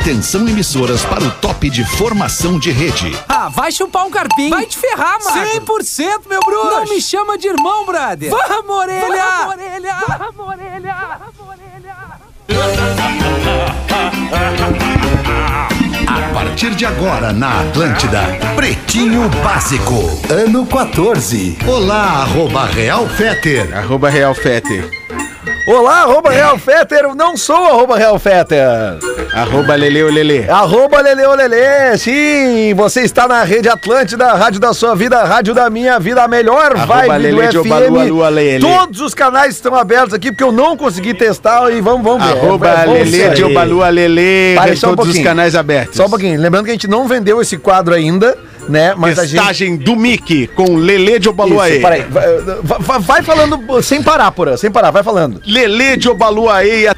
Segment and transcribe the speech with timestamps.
[0.00, 3.14] Atenção emissoras para o top de formação de rede.
[3.28, 4.48] Ah, vai chupar um carpinho.
[4.48, 5.46] Vai te ferrar, mano.
[5.46, 6.70] 100% meu bruxo.
[6.70, 8.30] Não me chama de irmão, brother.
[8.30, 9.24] Vamos, orelha.
[9.46, 9.96] Vamos, orelha.
[10.08, 11.96] Vamos, orelha.
[16.08, 18.22] A partir de agora na Atlântida,
[18.56, 21.58] Pretinho Básico, ano 14.
[21.68, 23.76] Olá, arroba Real Feter.
[23.76, 24.90] Arroba Real Fetter.
[25.72, 28.98] Olá, arroba Real Fetter, eu não sou arroba Real Fetter.
[29.32, 30.44] Arroba Leleu Lele.
[30.50, 35.24] Arroba Leleu Lele, sim, você está na Rede Atlântida, a rádio da sua vida, a
[35.24, 37.70] rádio da minha vida, a melhor Arroba vibe Lele de do FM.
[37.70, 38.60] Obalu, Alu, Alele.
[38.60, 42.32] Todos os canais estão abertos aqui, porque eu não consegui testar e vamos, vamos ver.
[42.32, 44.56] Arroba É Lele de Obalu Lele.
[44.74, 45.94] Só um Todos os canais abertos.
[45.94, 48.36] Só um pouquinho, lembrando que a gente não vendeu esse quadro ainda,
[48.68, 49.76] né, mas a gente...
[49.78, 51.78] Do Mickey com Lele de Isso, Obaluaê.
[51.80, 52.24] peraí, vai,
[52.62, 55.40] vai- vai falando sem parar, porra, sem parar, vai falando.
[55.46, 56.90] Lele de Obaluaê.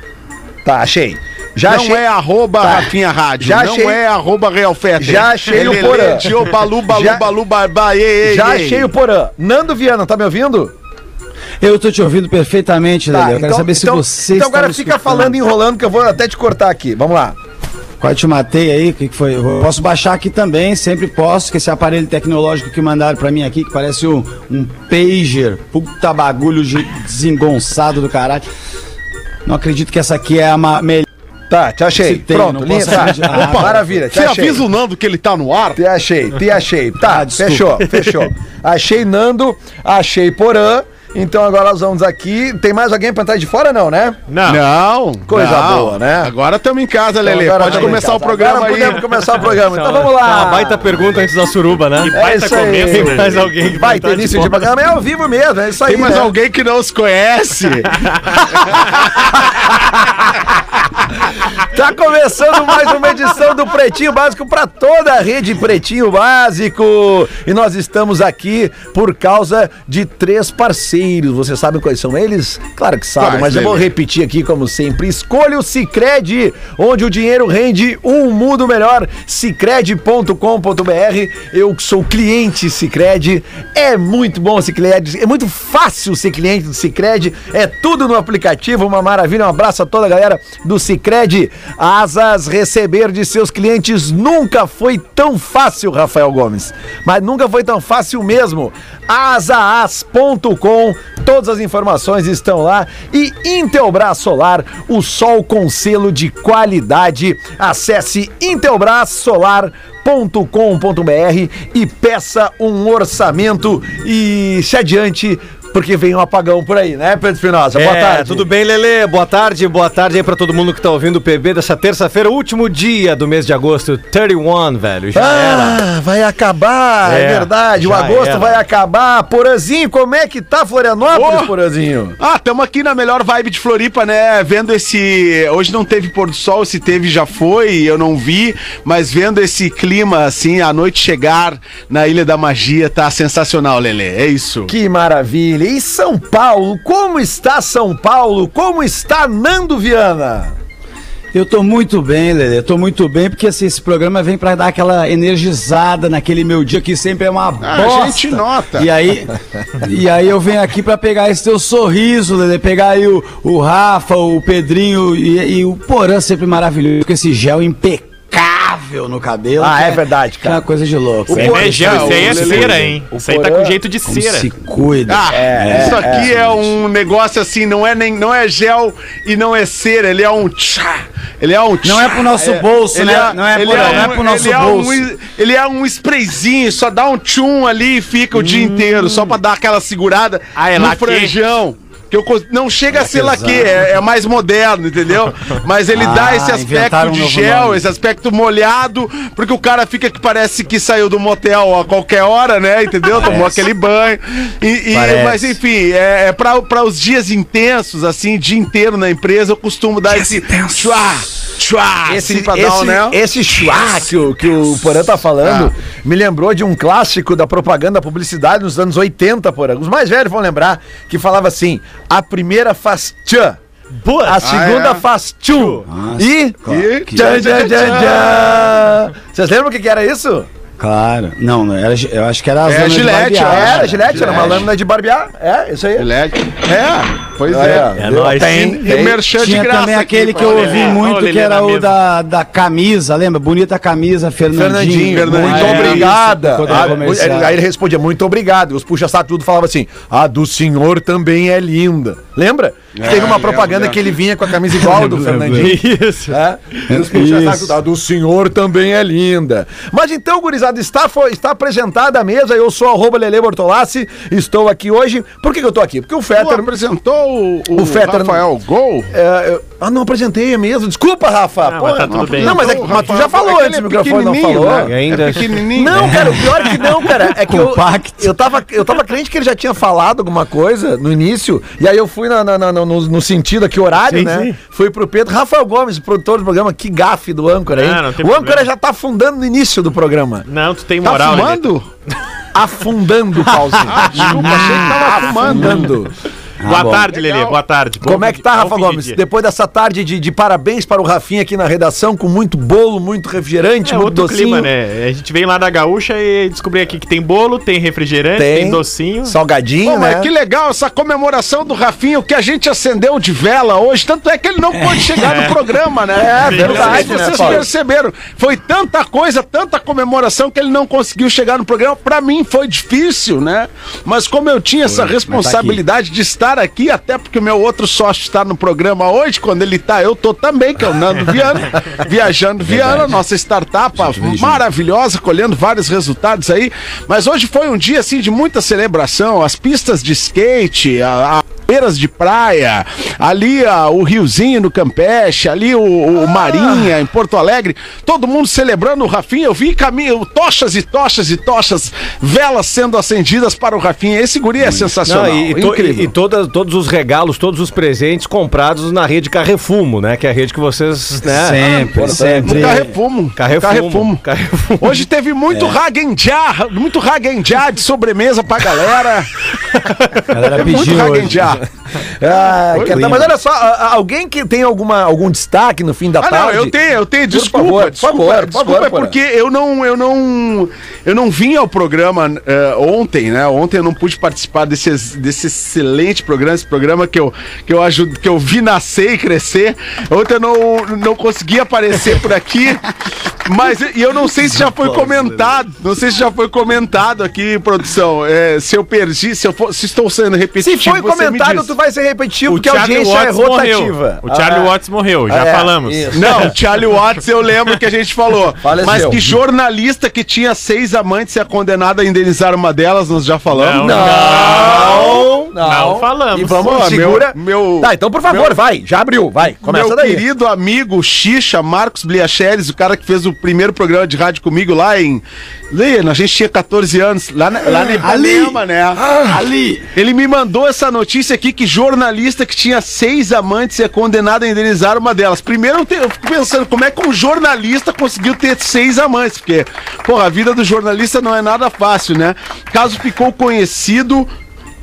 [0.64, 1.16] Tá, achei.
[1.54, 1.94] Já não achei.
[1.94, 2.70] é arroba Tá.
[2.76, 3.48] Rafinha Rádio.
[3.48, 3.86] Já não achei.
[3.86, 5.02] é arroba Real Fetter.
[5.12, 6.16] Já achei é o Porã.
[6.16, 8.34] de Obalu, Balu, Já- Balu, Barbaê.
[8.34, 9.28] Já achei o Porã.
[9.36, 10.72] Nando Viana, tá me ouvindo?
[11.60, 13.34] Eu tô te ouvindo perfeitamente, Lelê.
[13.34, 15.00] Eu quero saber se então, você então agora fica escutando.
[15.02, 16.94] falando, enrolando, que eu vou até te cortar aqui.
[16.94, 17.34] Vamos lá.
[18.02, 19.36] Quase te matei aí, o que, que foi?
[19.36, 23.44] Eu posso baixar aqui também, sempre posso, que esse aparelho tecnológico que mandaram pra mim
[23.44, 28.42] aqui, que parece um, um pager, puta bagulho de desengonçado do caralho.
[29.46, 31.06] Não acredito que essa aqui é a melhor.
[31.48, 32.18] Tá, te achei.
[32.18, 32.84] Tem, Pronto, linha.
[32.84, 33.02] Tá.
[33.02, 33.38] acreditar.
[33.50, 34.48] Opa, maravilha, te Você achei.
[34.48, 35.72] avisa o Nando que ele tá no ar?
[35.72, 36.90] Te achei, te achei.
[36.98, 38.28] Tá, Ah, fechou, fechou.
[38.64, 40.82] Achei Nando, achei Porã.
[41.14, 42.52] Então agora nós vamos aqui.
[42.60, 44.16] Tem mais alguém pra entrar de fora, não, né?
[44.26, 45.12] Não.
[45.26, 45.76] Coisa não.
[45.78, 46.22] boa, né?
[46.26, 47.44] Agora estamos em casa, Lele.
[47.44, 48.78] Então agora Pode começar o programa agora aí.
[48.80, 49.76] podemos começar o programa.
[49.78, 50.36] Então vamos É lá.
[50.42, 52.04] uma baita pergunta antes da suruba, né?
[52.32, 52.92] É isso aí.
[52.92, 54.50] Tem mais alguém que Vai tá ter de início de fora.
[54.60, 54.80] programa.
[54.82, 55.92] É ao vivo mesmo, é isso aí.
[55.92, 56.20] Tem mais né?
[56.22, 57.68] alguém que não os conhece?
[61.70, 66.84] Tá começando mais uma edição do Pretinho Básico para toda a rede Pretinho Básico.
[67.46, 71.32] E nós estamos aqui por causa de três parceiros.
[71.32, 72.60] Vocês sabem quais são eles?
[72.76, 75.08] Claro que sabem, Quais, mas eu vou repetir aqui como sempre.
[75.08, 79.08] Escolha o Cicred, onde o dinheiro rende um mundo melhor.
[79.26, 80.34] Cicred.com.br.
[81.54, 83.42] Eu sou cliente Cicred.
[83.74, 85.16] É muito bom o.
[85.16, 87.32] É muito fácil ser cliente do Cicred.
[87.54, 89.46] É tudo no aplicativo, uma maravilha.
[89.46, 91.50] Um abraço a toda a galera do Cicred.
[91.78, 96.72] Asas receber de seus clientes nunca foi tão fácil, Rafael Gomes.
[97.06, 98.72] Mas nunca foi tão fácil mesmo.
[99.08, 102.86] Asaas.com, todas as informações estão lá.
[103.12, 107.36] E Intelbras Solar, o sol com selo de qualidade.
[107.58, 109.72] Acesse intelbrasolar.com.br
[111.74, 115.38] e peça um orçamento e se adiante.
[115.72, 117.78] Porque vem um apagão por aí, né, Pedro Espinosa?
[117.78, 118.28] Boa É, tarde.
[118.28, 119.06] tudo bem, Lele?
[119.06, 122.30] Boa tarde, boa tarde aí pra todo mundo que tá ouvindo o PB dessa terça-feira,
[122.30, 125.96] último dia do mês de agosto, 31, velho, já era.
[125.96, 127.86] Ah, vai acabar, é, É, verdade.
[127.86, 128.38] O agosto era.
[128.38, 129.22] vai acabar.
[129.24, 131.46] Porazinho, como é que tá Florianópolis, Ô!
[131.46, 132.14] Porazinho?
[132.20, 134.42] Ah, estamos aqui na melhor vibe de Floripa, né?
[134.44, 135.46] Vendo esse.
[135.52, 138.54] Hoje não teve pôr do sol, se teve já foi, eu não vi,
[138.84, 144.02] mas vendo esse clima assim, a noite chegar na Ilha da Magia, tá sensacional, Lele.
[144.04, 144.64] É isso.
[144.66, 145.61] Que maravilha.
[145.62, 148.48] E São Paulo, como está São Paulo?
[148.48, 150.52] Como está Nando Viana?
[151.34, 152.58] Eu tô muito bem, Lelê.
[152.58, 156.62] Eu tô muito bem, porque assim, esse programa vem pra dar aquela energizada naquele meu
[156.62, 158.02] dia que sempre é uma Ah, bosta.
[158.02, 158.82] a gente nota.
[158.82, 159.26] E aí,
[159.88, 162.58] e aí eu venho aqui pra pegar esse teu sorriso, Lelê.
[162.58, 167.32] Pegar aí o, o Rafa, o Pedrinho e, e o Porã sempre maravilhoso, com esse
[167.32, 168.11] gel impecável
[169.08, 169.64] no cabelo.
[169.64, 170.56] Ah, que é verdade, que é cara.
[170.56, 171.32] uma coisa de louco.
[171.32, 173.02] O É, É gel, isso aí é cera, hein?
[173.12, 174.38] Isso aí tá com jeito de cera.
[174.38, 175.14] se cuida.
[175.16, 178.94] Ah, É, isso é, aqui é, um negócio assim, não é nem não é gel
[179.26, 181.06] e não é cera, ele é um tchá.
[181.40, 181.88] Ele é um tchá.
[181.88, 183.32] Não é pro nosso bolso, ele né?
[183.34, 183.74] Não é ele não
[184.04, 184.92] é pro nosso ele bolso.
[184.92, 188.62] É um, ele é um sprayzinho, só dá um tchum ali e fica o dia
[188.62, 191.76] inteiro, só pra dar aquela segurada Ah, é no franjão.
[192.12, 195.32] Que eu, não chega a ser laque, é, é mais moderno, entendeu?
[195.64, 197.76] Mas ele dá Ah, esse aspecto um de gel, nome.
[197.78, 202.22] esse aspecto molhado, porque o cara fica que parece que saiu do motel a qualquer
[202.22, 202.84] hora, né?
[202.84, 203.22] Entendeu?
[203.22, 204.18] Tomou aquele banho.
[204.60, 205.24] E, e- Parece.
[205.24, 209.98] mas enfim, é, é para os dias intensos, assim, dia inteiro na empresa, eu costumo
[209.98, 210.44] dar esse.
[210.68, 210.94] Chua,
[211.58, 213.10] chua, Esse, esse, né?
[213.12, 213.74] esse chua
[214.06, 215.72] que o, que o Porã tá falando
[216.04, 219.78] me lembrou de um clássico da propaganda da publicidade nos anos 80, Porã.
[219.78, 223.56] Os mais velhos vão lembrar que falava assim: a primeira faz tchan.
[224.26, 224.94] A segunda é?
[224.94, 225.34] faz.
[225.86, 226.54] Nossa, E.
[227.04, 227.34] tchan.
[229.32, 230.44] Vocês lembram o que, que era isso?
[230.82, 231.30] Claro.
[231.38, 233.54] Não, não era, eu acho que era a É Gillette, barbear.
[233.56, 235.28] é, Era, Gillette, era uma lâmina de barbear.
[235.40, 235.96] É, isso aí.
[235.96, 236.40] Gillette.
[236.68, 238.02] É, pois Ah, é.
[238.06, 238.42] É nóis.
[238.42, 239.04] Tem, E tem.
[239.04, 241.62] merchan de Tinha graça também aqui aquele pra que eu ouvi Olha muito, que era
[241.62, 243.38] o da, da camisa, lembra?
[243.38, 244.70] Bonita camisa, Fernandinho.
[244.72, 245.48] Fernandinho, Fernandinho.
[245.50, 246.56] muito É, obrigada.
[247.12, 248.72] isso, Ah, aí ele respondia, muito obrigado.
[248.72, 252.16] E os puxa-saco tudo falavam assim, a do senhor também é linda.
[252.36, 252.74] Lembra?
[252.94, 253.90] Teve uma lembro, propaganda lembro.
[253.90, 255.66] que ele vinha com a camisa igual do Fernandinho.
[256.08, 256.32] Isso.
[256.34, 256.58] É?
[256.90, 257.72] Isso.
[257.72, 259.66] a do senhor também é linda.
[259.92, 262.54] Mas então, gurizada, está, foi, está apresentada a mesa.
[262.54, 265.24] Eu sou arroba Lele Bortolassi, estou aqui hoje.
[265.42, 266.00] Por que, que eu tô aqui?
[266.00, 266.58] Porque o Tu Fetter...
[266.60, 269.04] apresentou o, O Fetter- Rafael Gol?
[269.12, 270.86] É, eu- ah, não apresentei mesmo.
[270.86, 271.70] Desculpa, Rafa.
[271.72, 272.44] Não, mas tá tudo bem.
[272.44, 274.34] Não, mas, é, mas tu já falou É que antes, ele o é microfone não
[274.34, 274.86] falou.
[274.88, 274.94] né?
[274.94, 275.84] Ainda- É pequenininho.
[275.84, 277.32] Não, cara, o pior que não, cara.
[277.36, 277.74] É que eu,
[278.22, 281.60] eu, tava, eu tava crente que ele já tinha falado alguma coisa no início.
[281.80, 284.44] E aí eu fui na- na- na- no, no sentido aqui, horário, Sim, né?
[284.44, 284.54] sim.
[284.70, 285.34] Fui pro Pedro.
[285.34, 286.72] Rafael Gomes, produtor do programa.
[286.72, 287.90] Que gafe do âncora, hein?
[287.92, 288.64] Ah, o âncora problema.
[288.64, 290.44] já tá afundando no início do programa.
[290.46, 291.42] Não, tu tem Tá moral, Lelê.
[291.42, 291.82] fumando?
[292.54, 293.72] Afundando, Paulinho.
[293.94, 296.12] Ah, desculpa, achei que tava fumando.
[296.62, 296.82] Afundando.
[296.82, 296.90] Boa bom.
[296.90, 297.44] tarde, Lelê.
[297.44, 297.98] Boa tarde.
[297.98, 299.04] Bom Como é que tá, Rafa Gomes?
[299.06, 299.16] dia.
[299.16, 303.00] Depois dessa tarde de, de parabéns para o Rafinha aqui na redação, com muito bolo,
[303.00, 304.38] muito refrigerante, É muito outro docinho.
[304.40, 305.06] clima, né?
[305.08, 308.70] A gente veio lá da Gaúcha e descobri aqui que tem bolo, tem refrigerante, tem,
[308.70, 309.26] docinho.
[309.26, 310.20] Salgadinho, Pô, né?
[310.20, 314.28] que legal essa comemoração do Rafinha, o que a gente acendeu de vela hoje, tanto
[314.30, 316.14] é que ele não pôde chegar no programa, né?
[316.48, 317.54] É, verdade, né, vocês Paulo?
[317.54, 318.12] perceberam.
[318.36, 321.96] Foi tanta coisa, tanta comemoração que ele não conseguiu chegar no programa.
[321.96, 323.68] Pra mim foi difícil, né?
[324.04, 328.22] Mas como eu tinha essa responsabilidade de estar aqui, até porque o meu outro sócio
[328.22, 331.60] está no programa hoje, quando ele tá, eu tô também, que é o Nando Viana,
[332.08, 333.96] viajando Viana, nossa startup
[334.40, 336.70] maravilhosa, colhendo vários resultados aí.
[337.08, 341.44] Mas hoje foi um dia assim de muita celebração, as pistas de skate, a, a
[341.72, 342.84] feiras de praia,
[343.18, 347.74] ali a- o Riozinho no Campeche, ali o, o Marinha em Porto Alegre,
[348.04, 349.46] todo mundo celebrando o Rafinha.
[349.46, 351.90] Eu vi caminho, tochas e tochas e tochas,
[352.20, 354.20] velas sendo acendidas para o Rafinha.
[354.20, 356.02] Esse guri é sensacional, Não, e, e to- incrível.
[356.02, 360.18] e- e toda- todos os regalos, todos os presentes comprados na rede Carrefumo, né?
[360.18, 361.48] Que é a rede que vocês, né?
[361.48, 362.54] Sempre, sempre.
[362.60, 363.30] No Carrefumo.
[363.30, 364.18] Carrefumo.
[364.18, 364.78] Carrefumo.
[364.82, 369.24] Hoje teve muito Hagenjar, muito Hagenjar de sobremesa pra galera.
[370.28, 371.18] A galera muito pediu hoje.
[371.20, 371.61] Hagenjar.
[372.24, 373.50] Ah, quer- mas olha só,
[373.90, 376.56] alguém que tem alguma, algum destaque no fim da Ah, não, tarde?
[376.58, 379.18] eu tenho, eu tenho, Por desculpa, favor, por desculpa, favor, por desculpa, favor, é porque
[379.18, 380.68] eu não, eu não,
[381.04, 383.46] eu não vim ao programa eh, ontem, né?
[383.48, 387.32] Ontem eu não pude participar desse, desse excelente programa, esse programa que eu,
[387.66, 389.76] que eu ajudo, que eu vi nascer e crescer.
[390.10, 390.54] Ontem eu não,
[390.96, 392.68] não consegui aparecer por aqui,
[393.50, 397.22] mas e eu não sei se já foi comentado, não sei se já foi comentado
[397.24, 400.82] aqui, produção, eh, se eu perdi, se eu for, se estou sendo Se repetitivo.
[400.96, 401.66] foi você comentado, diz.
[401.66, 403.82] tu vai ser repetitivo, O porque a Charlie audiência é Watts rotativa.
[403.82, 404.18] morreu.
[404.22, 405.94] O Charlie Ah, Watts morreu, já é, falamos.
[405.94, 406.18] isso.
[406.20, 408.54] Não, o Charlie Watts eu lembro que a gente falou.
[408.62, 408.86] Faleceu.
[408.92, 413.24] Mas que jornalista que tinha seis amantes e é condenado a indenizar uma delas, nós
[413.24, 413.86] já falamos.
[413.86, 416.40] Não, não, Não falamos.
[416.40, 417.32] E vamos, Pô, segura.
[417.34, 420.10] meu- meu- tá, então por favor, meu- vai, já abriu, vai, começa Meu daí.
[420.14, 424.74] querido amigo Xixa, Marcos Bliacheres, o cara que fez o primeiro programa de rádio comigo
[424.74, 425.22] lá em.
[425.70, 428.82] Lê, a gente tinha 14 anos, lá, na, lá na Ipanema, né?
[429.36, 429.82] Ali.
[429.96, 434.48] Ele me mandou essa notícia aqui que jornalista que tinha seis amantes é condenado a
[434.48, 435.40] indenizar uma delas.
[435.40, 439.38] Primeiro eu, te- eu fico pensando como é que um jornalista conseguiu ter seis amantes,
[439.38, 439.64] porque,
[440.04, 442.34] porra, a vida do jornalista não é nada fácil, né?
[442.72, 444.28] Caso ficou conhecido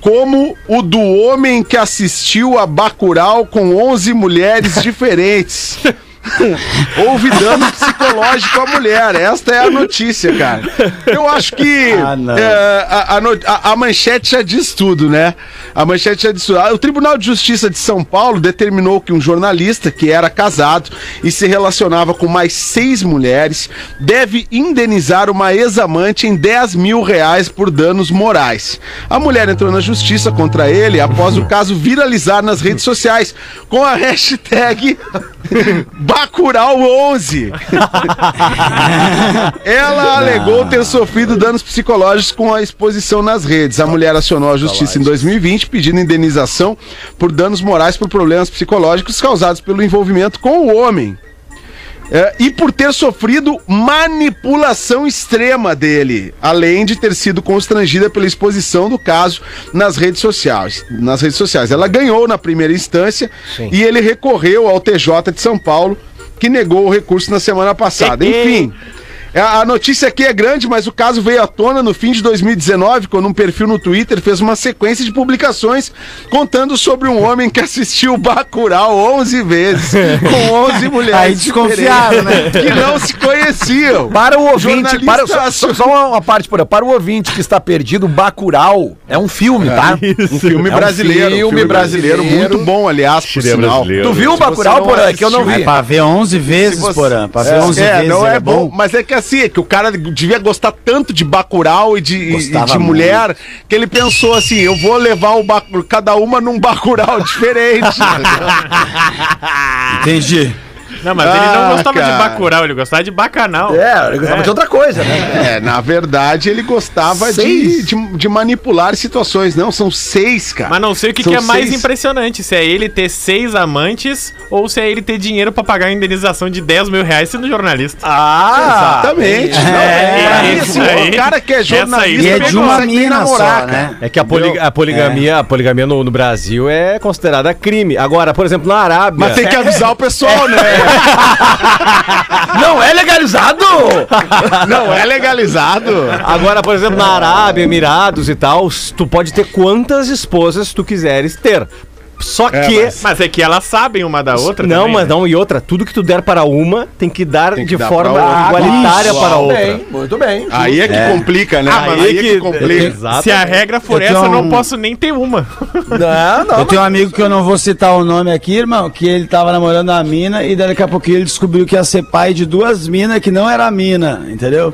[0.01, 5.77] como o do homem que assistiu a Bacurau com 11 mulheres diferentes.
[7.07, 9.15] Houve dano psicológico à mulher.
[9.15, 10.61] Esta é a notícia, cara.
[11.05, 13.19] Eu acho que Ah, é, a,
[13.53, 15.33] a- a manchete já diz tudo, né?
[15.73, 16.59] A manchete já diz tudo.
[16.59, 20.89] Ah, O Tribunal de Justiça de São Paulo determinou que um jornalista que era casado
[21.23, 27.49] e se relacionava com mais seis mulheres deve indenizar uma ex-amante em 10 mil reais
[27.49, 28.79] por danos morais.
[29.09, 33.33] A mulher entrou na justiça contra ele após o caso viralizar nas redes sociais
[33.69, 34.97] com a hashtag
[36.19, 37.53] Bacurau11.
[39.63, 43.79] Ela alegou ter sofrido danos psicológicos com a exposição nas redes.
[43.79, 46.77] A mulher acionou a justiça em 2020 pedindo indenização
[47.17, 51.17] por danos morais por problemas psicológicos causados pelo envolvimento com o homem.
[52.11, 58.89] É, e por ter sofrido manipulação extrema dele, além de ter sido constrangida pela exposição
[58.89, 59.41] do caso
[59.73, 60.83] nas redes sociais.
[60.89, 61.71] Nas redes sociais.
[61.71, 63.29] Ela ganhou na primeira instância
[63.71, 65.97] e ele recorreu ao TJ de São Paulo,
[66.39, 68.25] que negou o recurso na semana passada.
[68.25, 68.73] Enfim.
[69.33, 72.21] É, A notícia aqui é grande, mas o caso veio à tona no fim de
[72.23, 75.91] 2019, quando um perfil no Twitter fez uma sequência de publicações
[76.29, 82.49] contando sobre um homem que assistiu Bacurau 11 vezes, com 11 mulheres Aí desconfiaram, né?
[82.51, 84.09] que não se conheciam.
[84.09, 86.65] Para o ouvinte, Jornalista para, só, só- só uma, uma parte por aí.
[86.65, 89.97] Para o ouvinte que está perdido, Bacurau é um filme, tá?
[90.31, 92.49] Um filme É um brasileiro, um filme filme brasileiro, brasileiro.
[92.55, 93.85] muito bom, aliás, por sinal.
[93.85, 95.13] Tu viu o Bacurau, Porã?
[95.13, 95.61] Que eu não vi.
[95.61, 97.27] É pra ver 11 vezes, você- Porã.
[97.29, 98.09] Pra ver É, 11 é, vezes.
[98.09, 101.23] não é bom, mas é que assim, é que o cara devia gostar tanto de
[101.23, 103.35] Bacurau e de, e de mulher,
[103.67, 105.45] que ele pensou assim, eu vou levar o
[105.87, 107.99] cada uma num Bacurau diferente.
[110.01, 110.53] Entendi.
[111.03, 112.11] Não, mas ele Ah, não gostava cara.
[112.11, 113.75] de Bacurau, ele gostava de Bacanal.
[113.75, 115.55] É, eu gostava de outra coisa, né?
[115.55, 119.55] é, na verdade, ele gostava de, de, de manipular situações.
[119.55, 120.69] Não, são seis, cara.
[120.69, 124.33] Mas não sei o que, que é mais impressionante, se é ele ter seis amantes
[124.49, 127.47] ou se é ele ter dinheiro pra pagar a indenização de 10 mil reais sendo
[127.47, 127.99] jornalista.
[128.03, 129.01] Ah!
[129.03, 129.57] Exatamente.
[129.59, 131.09] Não, É, mim, isso assim, aí.
[131.09, 133.95] o cara que é jornalista E é de uma mina namorar, só, né?
[134.01, 137.97] É que a, poli- a poligamia, a poligamia no, no Brasil é considerada crime.
[137.97, 139.19] Agora, por exemplo, na Arábia.
[139.19, 140.57] Mas tem que avisar o pessoal, né?
[142.59, 143.65] Não é legalizado!
[144.67, 146.09] Não é legalizado.
[146.23, 151.35] Agora, por exemplo, na Arábia, Emirados e tal, tu pode ter quantas esposas tu quiseres
[151.35, 151.67] ter.
[152.19, 152.83] Só É, que.
[152.83, 155.09] mas- Mas é que elas sabem uma da outra não, também, mas né?
[155.15, 157.77] não, e outra, tudo que tu der para uma tem que dar Tem que de
[157.77, 158.47] dar forma pra outra.
[158.47, 159.19] igualitária Isso.
[159.19, 159.57] para a outra.
[159.57, 160.47] Bem, muito bem.
[160.51, 161.71] Aí é que complica, né?
[161.73, 163.21] Ah, mas aí é que que- complica.
[163.21, 165.47] Se a regra for Eu essa, eu não um- posso nem ter uma.
[165.89, 166.59] Não, não.
[166.59, 169.25] Eu tenho um amigo que eu não vou citar o nome aqui, irmão, que ele
[169.27, 172.45] tava namorando a mina e daqui a pouquinho ele descobriu que ia ser pai de
[172.45, 174.73] duas minas que não era a mina, entendeu?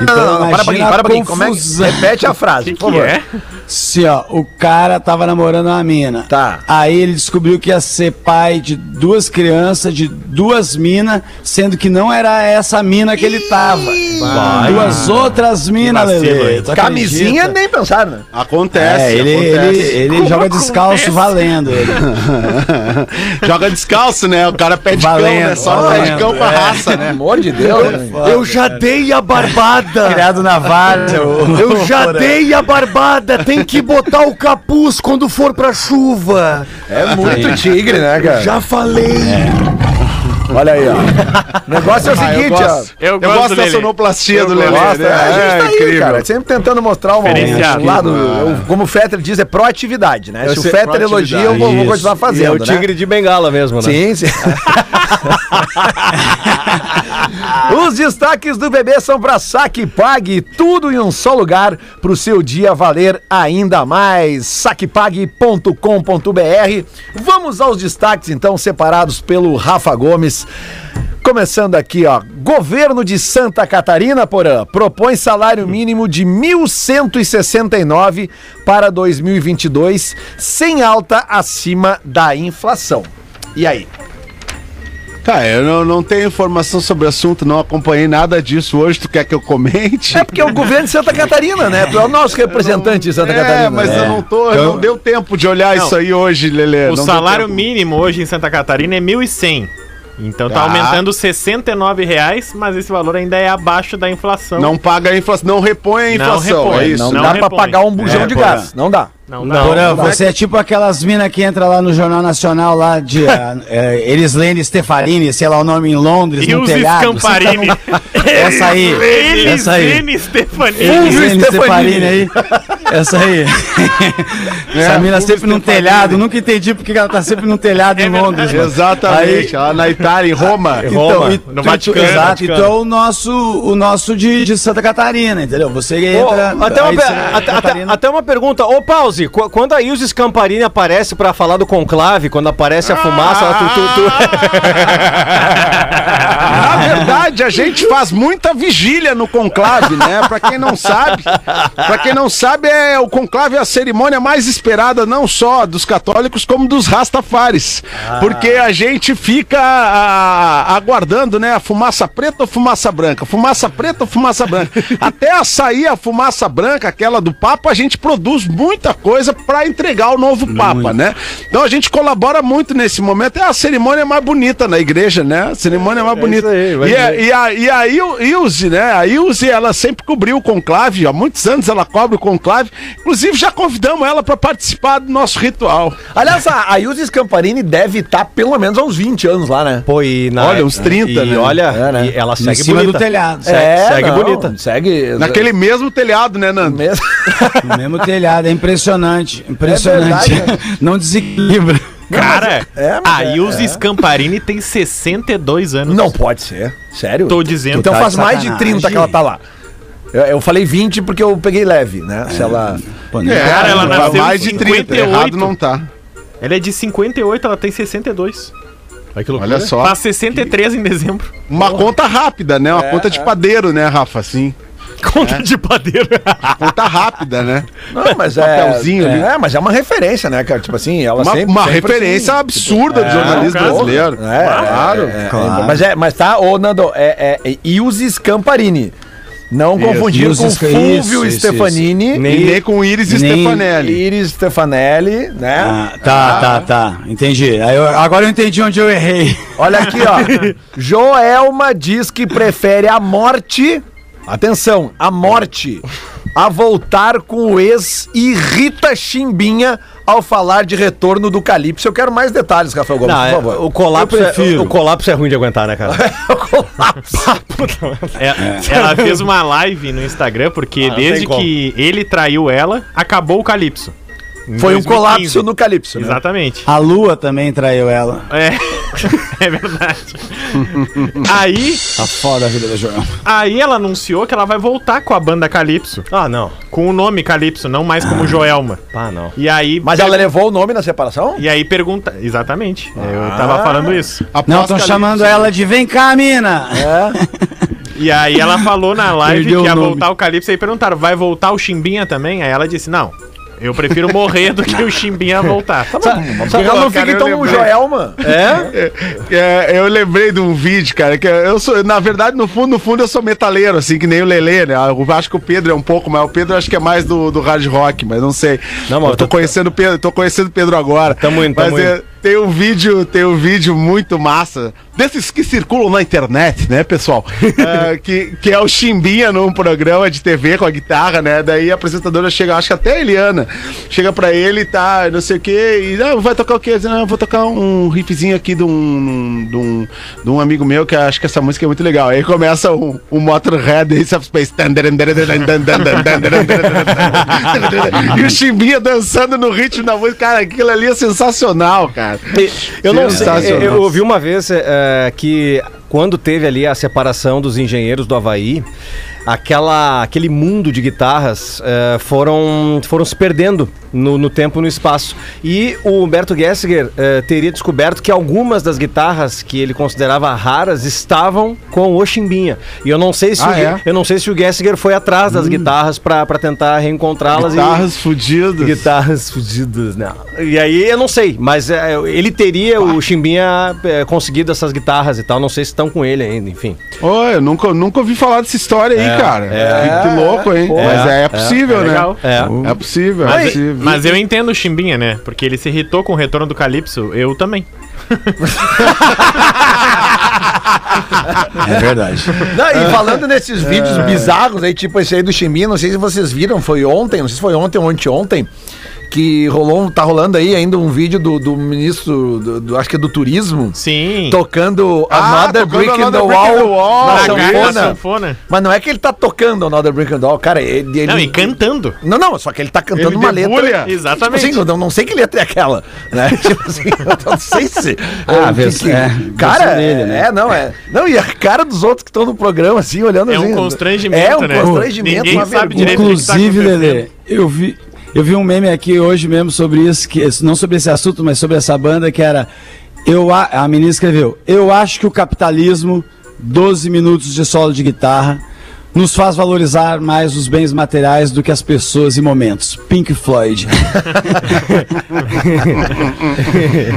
[0.00, 1.24] Então, Não, não, não, para um pouquinho, imagina para um a pouquinho.
[1.26, 1.82] Como é que...
[1.82, 3.08] Repete a frase, O que, por que favor.
[3.08, 3.22] é?
[3.66, 6.24] Sim, ó, o cara tava namorando uma mina.
[6.28, 6.60] Tá.
[6.66, 11.88] Aí ele descobriu que ia ser pai de duas crianças, de duas minas, sendo que
[11.88, 13.82] não era essa mina que ele tava.
[14.68, 16.62] Duas outras minas, Lele.
[16.74, 17.60] Camisinha acredita?
[17.60, 18.20] nem pensar, né?
[18.32, 19.02] Acontece.
[19.04, 19.80] É, ele, acontece.
[19.80, 21.70] ele, ele joga descalço valendo.
[21.70, 21.90] Ele.
[23.46, 24.48] Joga descalço, né?
[24.48, 25.54] O cara pede cão, Valendo, né?
[25.56, 26.02] Só valendo.
[26.04, 26.96] pede cão com a raça, né?
[26.96, 27.92] Pelo amor de Deus.
[27.92, 28.10] né?
[28.32, 29.89] Eu já dei a barbada!
[29.92, 31.18] Criado na várzea.
[31.18, 33.38] Eu já dei a barbada!
[33.44, 36.66] Tem que botar o capuz quando for pra chuva!
[36.88, 38.40] É muito tigre, né, cara?
[38.40, 39.14] Já falei!
[40.52, 40.94] Olha aí, ó.
[40.94, 42.66] O negócio é o Ah, eu seguinte, ó.
[42.66, 43.70] gosto, Eu eu gosto gosto do da Lelê.
[43.76, 44.70] sonoplastia do Eu Lelê.
[44.80, 45.08] Gosta, né?
[45.08, 46.00] é, a gente É tá aí, incrível.
[46.00, 50.46] cara, sempre tentando mostrar um, um lado, eu- como o Fetter diz, é proatividade, né?
[50.48, 52.64] Eu Se o Fetter elogia, eu vou, vou continuar E fazendo, é o né?
[52.64, 53.82] tigre de bengala mesmo, né?
[53.82, 54.26] Sim, sim.
[57.86, 62.16] Os destaques do bebê são para Saque Pague, tudo em um só lugar para o
[62.16, 64.46] seu dia valer ainda mais.
[64.46, 66.86] Saquepague.com.br.
[67.14, 70.46] Vamos aos destaques então separados pelo Rafa Gomes.
[71.22, 72.22] Começando aqui, ó.
[72.42, 78.30] Governo de Santa Catarina, Porã, propõe salário mínimo de 1.169
[78.64, 83.02] para 2022, sem alta acima da inflação.
[83.54, 83.86] E aí?
[85.22, 88.98] Tá, eu não, não tenho informação sobre o assunto, não acompanhei nada disso hoje.
[89.00, 90.16] Tu quer que eu comente?
[90.16, 91.86] É porque é o governo de Santa Catarina, né?
[91.86, 93.70] Tu é o nosso representante de Santa É, Catarina.
[93.70, 93.98] mas né?
[93.98, 95.84] eu não tô, não deu tempo de olhar Não.
[95.84, 96.88] isso aí hoje, Lelê.
[96.88, 99.68] O não salário mínimo hoje em Santa Catarina é 1.100.
[100.20, 100.62] Então tá Tá.
[100.62, 104.60] aumentando 69 reais, mas esse valor ainda é abaixo da inflação.
[104.60, 107.02] Não paga a inflação, não repõe a Não inflação, repõe, é isso?
[107.04, 107.58] Não, Não dá pra repõe.
[107.58, 108.74] pagar um bujão É, de gás.
[108.74, 109.08] Não dá.
[109.28, 109.64] Não, Não.
[109.64, 113.28] Porã, você é tipo aquelas minas que entra lá no Jornal Nacional lá de uh,
[114.04, 117.16] Elislene Stefarini, sei lá o nome em Londres, E no telhado.
[117.18, 117.68] Scamparini.
[118.26, 118.94] Essa aí,
[119.46, 119.84] essa aí.
[119.86, 120.84] Elisene Stefanini.
[120.84, 121.44] Elislene Stefanini.
[121.44, 122.28] Stefarini aí.
[122.92, 123.44] Essa aí.
[124.74, 128.52] Essa mina sempre num telhado, nunca entendi porque ela tá sempre num telhado em Londres.
[128.52, 128.64] mano.
[128.66, 130.82] Exatamente, lá na Itália, em Roma.
[130.92, 132.58] Roma, e no tu- Vaticano, Exato, Vaticano.
[132.58, 133.32] então o nosso,
[133.62, 135.70] o nosso de, de Santa Catarina, entendeu?
[135.70, 136.54] Você entra.
[136.60, 136.98] até, uma, aí
[137.34, 138.64] até- até- até uma pergunta.
[138.64, 142.96] Ô, Pause, qu- quando a Ilse Scamparini aparece pra falar do conclave, quando aparece a
[142.96, 144.10] fumaça, ela- tu, tu-
[146.50, 150.20] Na verdade, a gente faz muita vigília no conclave, né?
[150.28, 154.46] Pra quem não sabe, para quem não sabe, é o conclave é a cerimônia mais
[154.46, 157.82] esperada não só dos católicos como dos rastafares,
[158.20, 164.04] porque a gente fica a- aguardando, né, a fumaça preta ou fumaça branca, fumaça preta
[164.04, 164.82] ou fumaça branca.
[165.00, 170.10] Até sair a fumaça branca, aquela do Papa, a gente produz muita coisa pra entregar
[170.10, 171.14] o novo Papa, né?
[171.48, 173.38] Então a gente colabora muito nesse momento.
[173.38, 175.50] É a cerimônia mais bonita na igreja, né?
[175.52, 176.48] A cerimônia mais bonita.
[176.48, 177.24] aí, e, é, ver.
[177.24, 178.92] e a, e a Il- Ilse, né?
[178.92, 182.69] A Ilse, ela sempre cobriu o conclave, há muitos anos ela cobre o conclave.
[183.00, 185.92] Inclusive, já convidamos ela para participar do nosso ritual.
[186.14, 189.82] Aliás, a, a Scamparini deve estar pelo menos há uns 20 anos lá, né?
[189.84, 191.38] Pô, e na, Olha, uns 30, e né?
[191.38, 192.06] olha, É, né?
[192.06, 192.98] e ela Em segue cima bonita.
[192.98, 193.48] do telhado.
[193.48, 194.54] É, segue não, bonita.
[194.56, 195.14] Segue.
[195.18, 196.76] Naquele mesmo telhado, né, Nando?
[196.76, 197.04] mesmo.
[197.64, 199.44] No mesmo telhado, é impressionante.
[199.48, 200.32] Impressionante.
[200.32, 201.78] É verdade, Não desequilibra.
[202.10, 203.68] Cara, é, a é, Ilse é.
[203.68, 205.94] Scamparini tem 62 anos.
[205.94, 206.74] Não pode ser.
[206.92, 207.28] Sério?
[207.28, 207.78] Tô dizendo.
[207.78, 208.74] Então tá faz mais de sacanagem.
[208.80, 209.38] 30 que ela tá lá.
[210.12, 212.26] Eu, eu falei 20 porque eu peguei leve, né?
[212.30, 212.78] Se ela.
[213.12, 215.08] Pô, nem- Cara, ela vai nasceu mais em de 30, 58.
[215.10, 215.80] errado não tá.
[216.40, 218.52] Ela é de 58, ela tem 62.
[219.14, 219.84] Olha que Olha só.
[219.84, 221.26] Faz 63 em dezembro.
[221.48, 222.72] Uma conta rápida, né?
[222.72, 224.20] Uma conta de padeiro, né, Rafa?
[224.20, 224.54] Assim.
[225.12, 226.08] Conta de padeiro.
[226.58, 227.64] Conta rápida, né?
[227.92, 228.42] Não, mas é.
[228.42, 229.20] Papelzinho ali.
[229.20, 230.60] É, mas é uma referência, né, cara?
[230.60, 231.44] Tipo assim, ela Uma, sempre.
[231.50, 233.72] uma sempre referência assim, absurda do É, jornalismo cara.
[233.72, 234.18] brasileiro.
[234.24, 235.02] É, claro.
[235.08, 235.64] é, é, Claro.
[235.64, 238.92] Mas, é, mas tá, ô Nando, é, é, é Ilse Scamparini.
[239.50, 243.92] Não Isso, confundir com Fulvio isso, isso, Stefanini E nem com Iris Nem- Stefanelli.
[243.92, 245.58] Iris Stefanelli, né?
[245.58, 247.00] Ah, tá, tá, tá.
[247.08, 247.56] Entendi.
[247.56, 249.36] Eu- agora eu entendi onde eu errei.
[249.58, 250.54] Olha aqui, ó.
[250.78, 253.82] Joelma diz que prefere a morte.
[254.26, 255.80] Atenção, a morte.
[256.34, 261.88] A voltar com o ex e Rita Chimbinha ao falar de retorno do Calypso.
[261.88, 263.64] Eu quero mais detalhes, Rafael Gomes, Não, por é, favor.
[263.64, 265.94] o, colapso é, o, o colapso é ruim de aguentar, né, cara?
[268.18, 273.40] É, Ela fez uma live no Instagram porque Ah, desde que ele traiu ela, acabou
[273.40, 273.92] o Calypso.
[274.46, 274.86] Foi um 2015.
[274.88, 275.98] colapso no Calypso.
[275.98, 276.04] né?
[276.06, 276.62] Exatamente.
[276.66, 278.24] A lua também traiu ela.
[278.32, 278.56] É,
[279.44, 279.98] é verdade.
[281.30, 283.06] aí, Tá foda a vida da Joelma.
[283.24, 286.02] aí ela anunciou que ela vai voltar com a banda Calypso.
[286.10, 286.50] Ah, não.
[286.70, 288.78] Com o nome Calypso, não mais como Joelma.
[288.94, 289.32] Ah, não.
[289.36, 289.80] E aí.
[289.80, 291.36] Mas ela levou o nome na separação?
[291.38, 292.16] E aí pergunta.
[292.20, 292.92] Exatamente.
[292.96, 294.24] Eu tava falando isso.
[294.24, 294.86] Não, Após estão Calypso.
[294.88, 296.68] chamando ela de vem cá, mina.
[296.74, 297.60] É.
[297.96, 300.50] E aí ela falou na live Perdeu que ia voltar o Calypso.
[300.50, 302.42] Aí perguntaram, vai voltar o Chimbinha também?
[302.42, 303.12] Aí ela disse, não.
[303.60, 305.86] Eu prefiro morrer do que o Chimbinha voltar.
[305.90, 306.20] Porque ela
[306.80, 307.54] não Cara, fica eu então um lembrei.
[307.54, 308.14] Joelma.
[308.18, 308.90] É?
[309.30, 312.78] É, eu lembrei de um vídeo, cara, que eu sou, na verdade, no fundo, no
[312.78, 314.74] fundo, eu sou metaleiro, assim, que nem o Lelê, né?
[314.74, 317.04] Eu acho que o Pedro é um pouco, mas o Pedro acho que é mais
[317.04, 318.58] do, do hard rock, mas não sei.
[318.88, 321.14] Não, mas eu tô tô- conhecendo o Pedro, tô conhecendo o Pedro agora.
[321.14, 322.04] Tamo indo, tamo mas é, indo.
[322.22, 327.24] Tem um vídeo, tem um vídeo muito massa, desses que circulam na internet, né, pessoal?
[327.58, 331.42] É, que, que é o Chimbinha num programa de TV com a guitarra, né?
[331.42, 333.46] Daí a apresentadora chega, acho que até a Eliana,
[333.88, 336.78] chega pra ele e tá, não sei o quê, e não, vai tocar o quê?
[336.78, 339.88] Diz, eu vou tocar um riffzinho aqui de um, de um,
[340.24, 342.08] de um amigo meu que acho que essa música é muito legal.
[342.10, 344.52] Aí começa um, um Motorhead Ace of Space.
[348.18, 350.18] E o Chimbinha dançando no ritmo da música.
[350.20, 352.09] Cara, aquilo ali é sensacional, cara.
[352.82, 353.62] Eu não sei, Sensacional.
[353.62, 358.62] eu ouvi uma vez é, que quando teve ali a separação dos engenheiros do Havaí,
[359.26, 364.68] aquela, aquele mundo de guitarras é, foram, foram se perdendo no, no tempo e no
[364.68, 365.16] espaço.
[365.42, 370.84] E o Humberto Gessinger é, teria descoberto que algumas das guitarras que ele considerava raras
[370.84, 372.56] estavam com o Chimbinha.
[372.84, 373.82] E eu não sei se, Ah, o, é?
[373.84, 377.52] eu não sei se o Gessinger foi atrás das guitarras para tentar reencontrá-las.
[377.52, 378.66] e- Guitarras fudidas.
[378.66, 380.14] Guitarras fudidas, não.
[380.38, 385.18] E aí eu não sei, mas é, ele teria, o Chimbinha, é, conseguido essas guitarras
[385.18, 385.40] e tal.
[385.40, 386.76] Não sei se estão com ele ainda, enfim.
[387.02, 389.46] Ô, eu nunca, nunca ouvi falar dessa história aí, cara.
[389.46, 390.02] é.
[390.02, 390.66] que, que louco, hein?
[390.68, 391.88] Pô, Mas é, é, possível, é né?
[391.88, 392.16] legal.
[392.22, 392.70] É.
[392.70, 393.76] É possível, é Mas, possível.
[393.78, 395.18] mas eu entendo o Chimbinha, né?
[395.24, 397.12] Porque ele se irritou com o retorno do Calypso.
[397.14, 397.66] Eu também.
[401.68, 402.22] É verdade.
[402.56, 405.96] Não, e falando nesses vídeos bizarros aí, tipo esse aí do Chimbinha, não sei se
[405.96, 408.48] vocês viram, foi ontem, não sei se foi ontem ou anteontem,
[409.10, 412.88] que rolou, um- tá rolando aí ainda um vídeo do, do ministro, do, do- acho
[412.88, 414.28] que é do turismo, Sim.
[414.30, 417.72] tocando Ah, Another tocando Brick in the in the Wall, Wall, na sanfona.
[417.72, 418.36] sanfona.
[418.48, 420.98] Mas não é que ele tá tocando Another Brick in the Wall, cara, ele...
[421.00, 421.92] ele Não, e cantando.
[422.02, 423.62] Não, não, só que ele tá cantando Ele uma debulha.
[423.62, 423.84] letra.
[423.90, 424.40] Exatamente.
[424.46, 426.30] Tipo assim, eu não sei que letra é aquela, né?
[426.40, 427.96] tipo assim, eu não sei se.
[428.26, 430.26] Ah, é, vê se- é, cara, dele, né?
[430.28, 430.72] é, não, é.
[430.92, 433.54] Não, e a cara dos outros que estão no programa, assim, olhando É um assim.
[433.54, 434.60] constrangimento, É um né?
[434.62, 435.76] constrangimento, Ninguém uma sabe vergonha.
[435.78, 436.04] direito tá
[436.38, 436.60] Inclusive.
[436.60, 437.76] Lelê, eu vi,
[438.14, 441.38] eu vi um meme aqui hoje mesmo sobre isso, que, não sobre esse assunto, mas
[441.38, 442.48] sobre essa banda que era.
[443.06, 446.04] Eu, a, a menina escreveu: Eu acho que o capitalismo,
[446.38, 448.42] 12 minutos de solo de guitarra,
[448.94, 452.76] nos faz valorizar mais os bens materiais do que as pessoas e momentos.
[452.88, 453.68] Pink Floyd.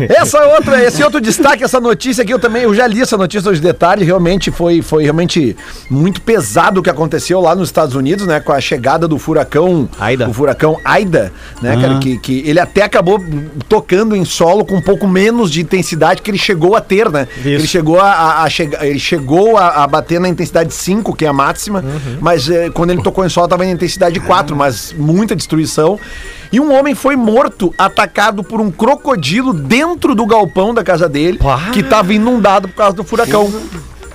[0.10, 3.50] Essa outra, esse outro destaque, essa notícia aqui, eu também, eu já li essa notícia
[3.50, 5.56] hoje de tarde, realmente foi, foi realmente
[5.90, 9.90] muito pesado o que aconteceu lá nos Estados Unidos, né, com a chegada do furacão,
[10.00, 10.30] Aida.
[10.30, 13.24] o furacão Aida, né, cara, que, que ele até acabou
[13.68, 17.28] tocando em solo com um pouco menos de intensidade que ele chegou a ter, né?
[17.44, 21.28] Ele chegou a, a, a ele chegou a, a bater na intensidade 5, que é
[21.28, 21.83] a máxima,
[22.20, 26.00] mas eh, quando ele tocou em solo tava na intensidade 4, mas muita destruição.
[26.52, 31.40] E um homem foi morto, atacado por um crocodilo dentro do galpão da casa dele,
[31.72, 33.52] que estava inundado por causa do furacão.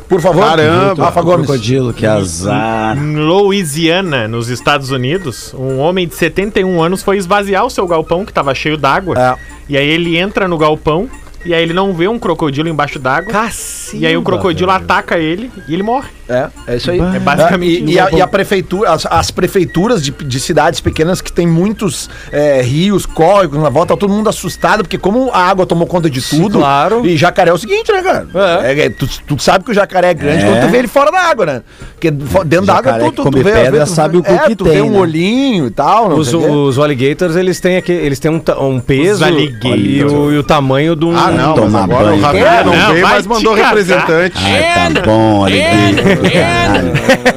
[0.09, 1.04] Por favor, Caramba.
[1.04, 1.46] Rafa Gomes.
[1.46, 2.96] Crocodilo, que azar.
[2.96, 8.24] Em Louisiana, nos Estados Unidos, um homem de 71 anos foi esvaziar o seu galpão,
[8.24, 9.18] que estava cheio d'água.
[9.18, 9.37] É.
[9.68, 11.11] E aí ele entra no galpão
[11.44, 13.33] e aí ele não vê um crocodilo embaixo d'água.
[13.94, 16.09] E aí o crocodilo ataca ele e ele morre.
[16.29, 16.98] É, é isso aí.
[17.01, 21.22] É basicamente E, e a, e a prefeitura, as, as prefeituras de, de cidades pequenas
[21.22, 25.38] que tem muitos é, rios, córregos na volta, tá todo mundo assustado, porque como a
[25.38, 26.59] água tomou conta de tudo.
[26.59, 27.07] claro.
[27.07, 28.29] E jacaré é o seguinte, né, cara?
[28.62, 28.83] É.
[28.87, 30.48] é, tu, tu sabe que o jacaré é grande É.
[30.51, 31.62] quando tu vê ele fora da água, né?
[31.94, 33.53] Porque dentro da água tu, tu, come tu vê.
[33.53, 34.98] pedra tu- sabe o que é, que tu tem, vê um né?
[34.98, 36.11] olhinho e tal.
[36.11, 39.81] Não Os, os alligators, eles têm, aquele, eles têm um, um peso alligators.
[39.81, 41.16] e o, e o tamanho de um...
[41.16, 42.18] Ah, não, mas Tomar agora banho.
[42.18, 44.36] o Rafinha É, não não, veio, mas mandou representante.
[44.44, 45.46] Ai, tá bom.
[46.32, 46.92] Caralho.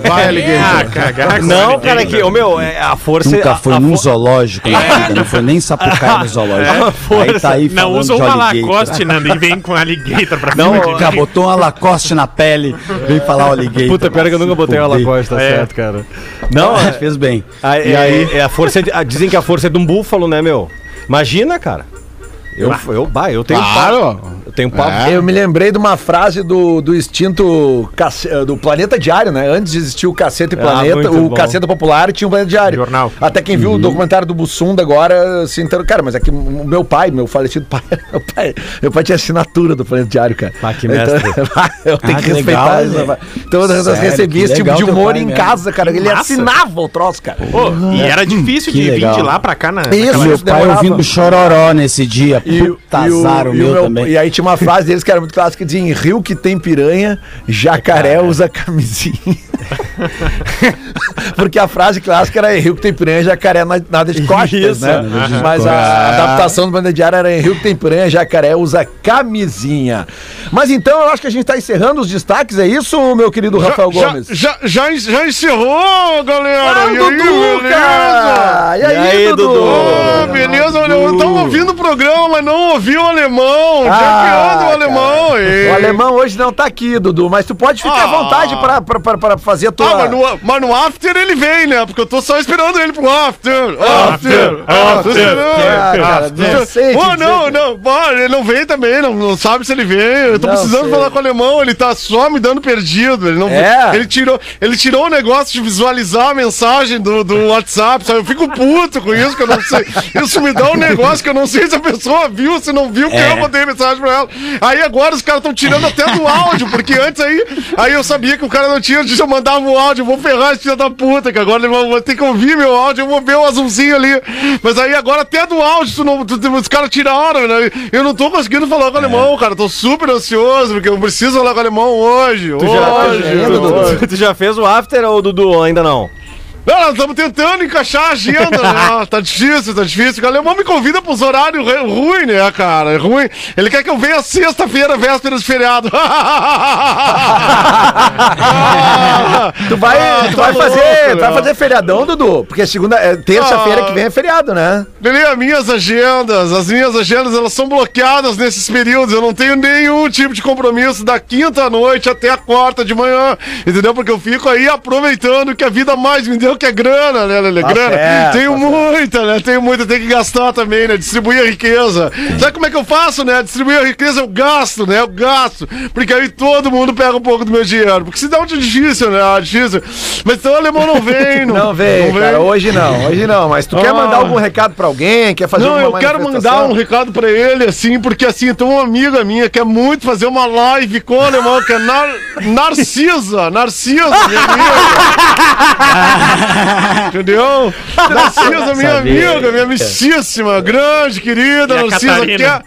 [0.07, 0.91] Vai, Ah, Alligator.
[0.91, 3.29] cagar Não, cara, que, ô meu, é, a força...
[3.35, 6.71] Nunca a- foi a num zoológico na vida, não foi nem Sapucaí no zoológico.
[7.21, 8.35] Aí tá aí Não falando usa uma.
[8.35, 12.27] Lacoste, Nando, e vem com alligator pra Não, cima de Cara, botou uma Lacoste na
[12.27, 12.75] pele,
[13.07, 13.87] vem falar o alligator.
[13.87, 14.87] Puta, pior que eu nunca botei uma.
[14.87, 15.49] Lacoste, tá É.
[15.55, 16.05] certo, cara.
[16.51, 17.43] Não, Não, é, fez bem.
[17.63, 18.81] a, é, é a força...
[18.83, 20.69] de- a- dizem que a força é de um búfalo, né, meu?
[21.07, 21.85] Imagina, cara.
[22.55, 24.19] Eu, eu, bah, eu tenho Claro.
[24.51, 24.91] Eu tenho papo.
[25.09, 25.15] É.
[25.15, 29.47] Eu me lembrei de uma frase do, do extinto Cace- eh, do Planeta Diário, né?
[29.49, 31.35] Antes de existir o Caceta e Ah, Planeta, muito o bom.
[31.35, 32.77] Caceta Popular tinha o Planeta Diário.
[32.77, 33.11] Jornal.
[33.21, 35.61] Até quem viu o documentário do Bussunda agora se.
[35.87, 39.15] Cara, mas é que o meu pai, meu falecido pai, meu pai, meu pai tinha
[39.15, 40.53] assinatura do Planeta Diário, cara.
[40.61, 41.21] Ah, que mestre.
[41.85, 43.05] eu tenho Ah, que que respeitar legal, isso.
[43.07, 43.17] né?
[43.47, 45.37] Então eu Sério, recebi que esse tipo de humor em mesmo.
[45.37, 45.89] casa, cara.
[45.91, 46.21] Ele massa.
[46.21, 47.37] assinava o troço, cara.
[47.51, 49.15] Pô, e era difícil que de vir legal.
[49.15, 49.81] de lá pra cá na.
[49.83, 50.73] Isso, Meu pai demorava.
[50.85, 52.41] ouvindo chororó nesse dia.
[52.45, 54.07] E, Puta e o- azar o meu também.
[54.07, 56.35] E aí tinha uma frase deles que era muito clássica, que dizia, em rio que
[56.35, 59.15] tem piranha, jacaré usa camisinha.
[61.35, 64.51] Porque a frase clássica era em rio que tem piranha, jacaré na- nada de costas,
[64.77, 65.01] Isso, né?
[65.01, 66.19] de Mas a costas.
[66.19, 70.07] adaptação do Banda Diária era em rio que tem piranha, jacaré usa camisinha.
[70.51, 73.57] Mas então eu acho que a gente tá encerrando os destaques, é isso, meu querido
[73.59, 74.27] Rafael já, Gomes?
[74.27, 76.73] já, já, já encerrou, galera.
[76.75, 77.75] Ah, E aí, Dudu, beleza?
[77.75, 78.77] cara!
[78.77, 79.47] E aí, E aí, Dudu?
[79.47, 79.61] Dudu?
[79.61, 83.85] Ô, beleza, eu tava ouvindo o programa, mas não ouvi o alemão.
[83.85, 83.91] Já
[84.31, 85.39] que anda o Ah, alemão.
[85.39, 88.07] e- O alemão hoje não tá aqui, Dudu, mas tu pode ficar à Ah.
[88.07, 89.89] vontade pra, pra, pra, pra fazer a tua...
[89.91, 91.85] Ah, mas no, mas no after ele vem, né?
[91.85, 93.53] Porque eu tô só esperando ele pro after.
[93.81, 95.11] After, after.
[95.11, 95.37] after.
[95.37, 96.53] Ah, cara, After.
[96.53, 99.83] não sei dizer, não, não, pô, ele não vem também, não, não sabe se ele
[99.85, 99.97] vem.
[99.99, 100.91] Eu tô Não precisando sei.
[100.91, 103.27] falar com o alemão, ele tá só me dando perdido.
[103.27, 103.91] Ele não É?
[103.95, 108.19] ele tirou, ele tirou o negócio de visualizar a mensagem do, do WhatsApp, sabe?
[108.19, 109.85] Eu fico puto com isso, que eu não sei.
[110.23, 112.91] Isso me dá um negócio que eu não sei se a pessoa viu, se não
[112.91, 113.31] viu, que É.
[113.31, 114.20] eu mandei mensagem pra ela.
[114.59, 117.45] Aí agora os caras estão tirando até do áudio, porque antes aí,
[117.77, 120.53] aí eu sabia que o cara não tinha, eu mandava o áudio, eu vou ferrar
[120.53, 123.21] esse filho da puta, que agora ele vai ter que ouvir meu áudio, eu vou
[123.21, 124.21] ver o azulzinho ali.
[124.61, 127.71] Mas aí agora até do áudio, tu não, tu- os caras tiraram, né?
[127.91, 129.55] Eu não tô conseguindo falar com o alemão, cara.
[129.55, 132.53] Tô super ansioso, porque eu preciso falar com o alemão hoje.
[132.57, 133.97] Tu já, hoje, hoje.
[133.97, 136.09] tu, tu já fez o after ou Dudu ainda não?
[136.65, 139.05] Não, nós estamos tentando encaixar a agenda, né?
[139.09, 140.23] Tá difícil, tá difícil.
[140.23, 142.91] O alemão me convida pros horários ruim, né, cara?
[142.93, 143.27] É ruim.
[143.57, 145.89] Ele quer que eu venha sexta-feira, véspera de feriado.
[149.67, 152.45] Tu vai, Ah, tu tá vai louco, fazer, vai fazer feriadão, Dudu?
[152.45, 153.85] Porque segunda, é, terça-feira Ah.
[153.85, 154.85] que vem é feriado, né?
[155.31, 159.13] As minhas agendas, as minhas agendas, elas são bloqueadas nesses períodos.
[159.13, 162.93] Eu não tenho nenhum tipo de compromisso da quinta à noite até a quarta de
[162.93, 163.93] manhã, entendeu?
[163.93, 167.39] Porque eu fico aí aproveitando que a vida mais me deu, que é grana, né,
[167.39, 167.61] Lelê?
[167.61, 167.95] Tá grana.
[167.95, 169.39] certo, tenho tá muita, né?
[169.39, 170.97] Tenho muita, tenho que gastar também, né?
[170.97, 172.11] Distribuir a riqueza.
[172.39, 173.41] Sabe como é que eu faço, né?
[173.41, 174.99] Distribuir a riqueza, eu gasto, né?
[174.99, 175.67] Eu gasto.
[175.93, 178.03] Porque aí todo mundo pega um pouco do meu dinheiro.
[178.05, 179.19] Porque senão é muito difícil, né?
[179.37, 179.81] É difícil.
[180.25, 183.49] Mas então o alemão não vem, não, Não vem, cara, hoje não, hoje não.
[183.49, 183.93] Mas tu quer Ah.
[183.93, 185.33] mandar algum recado pra alguém?
[185.33, 188.81] Quer fazer Não, eu quero mandar um recado pra ele, assim, porque assim, tem uma
[188.81, 192.09] amiga minha que quer muito fazer uma live com o alemão, que é Nar
[192.41, 194.71] Narcisa, Narcisa, minha amiga.
[197.07, 197.73] Entendeu?
[197.97, 198.97] Narcisa, minha Sabia.
[199.31, 202.61] amiga, minha amicíssima, grande, querida, E Narcisa, quer,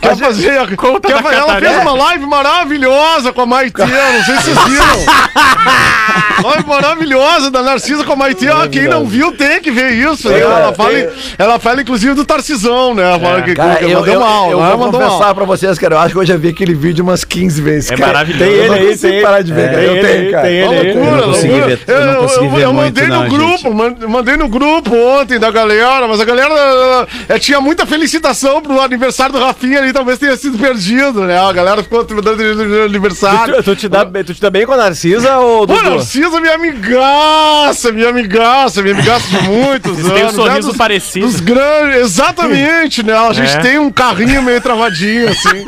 [0.00, 0.76] Quer fazer.
[0.76, 1.70] Conta quer fazer ela Catarina.
[1.72, 3.82] fez uma live maravilhosa com a Maitê.
[3.84, 6.44] Não sei se vocês viram.
[6.44, 8.48] live maravilhosa da Narcisa com a Maitê.
[8.48, 10.28] Ah, quem não viu tem que ver isso.
[10.28, 10.40] né?
[10.40, 10.90] Ela, fala,
[11.38, 13.18] ela fala, inclusive, do Tarcisão, né?
[13.18, 14.50] Fala que, Cara, que eu, mandou eu, mal.
[14.50, 14.68] eu né?
[14.68, 15.34] vou Mandou confessar mal.
[15.34, 17.90] pra vocês, cara, eu acho que eu já vi aquele vídeo umas 15 vezes.
[17.90, 18.12] É cara.
[18.12, 18.44] maravilhoso.
[18.44, 19.82] Tem ele Eu aí, tem parar de ver, cara.
[19.82, 20.42] Eu ele tenho, cara.
[20.46, 20.92] tem ele aí.
[20.92, 24.36] loucura, Eu não consegui ver- eu não consegui ver eu mandei no grupo, man- mandei
[24.36, 29.38] no grupo ontem da galera, mas a galera eh, tinha muita felicitação pro aniversário do
[29.40, 31.38] Rafinha ali, talvez tenha sido perdido, né?
[31.38, 32.42] A galera ficou dando
[32.84, 33.56] aniversário.
[33.56, 35.90] Tu, tu te dá, tu te dá bem com a Narcisa ou Pô, Dudu?
[35.90, 40.10] Narcisa, minha amigaça, minha amigaça, minha amigaça de muitos anos.
[40.10, 40.30] um né?
[40.32, 41.26] sorriso Dos- parecido.
[41.26, 43.14] Dos grandes, exatamente, né?
[43.16, 43.60] A gente É.
[43.60, 45.64] tem um carrinho meio travadinho, assim.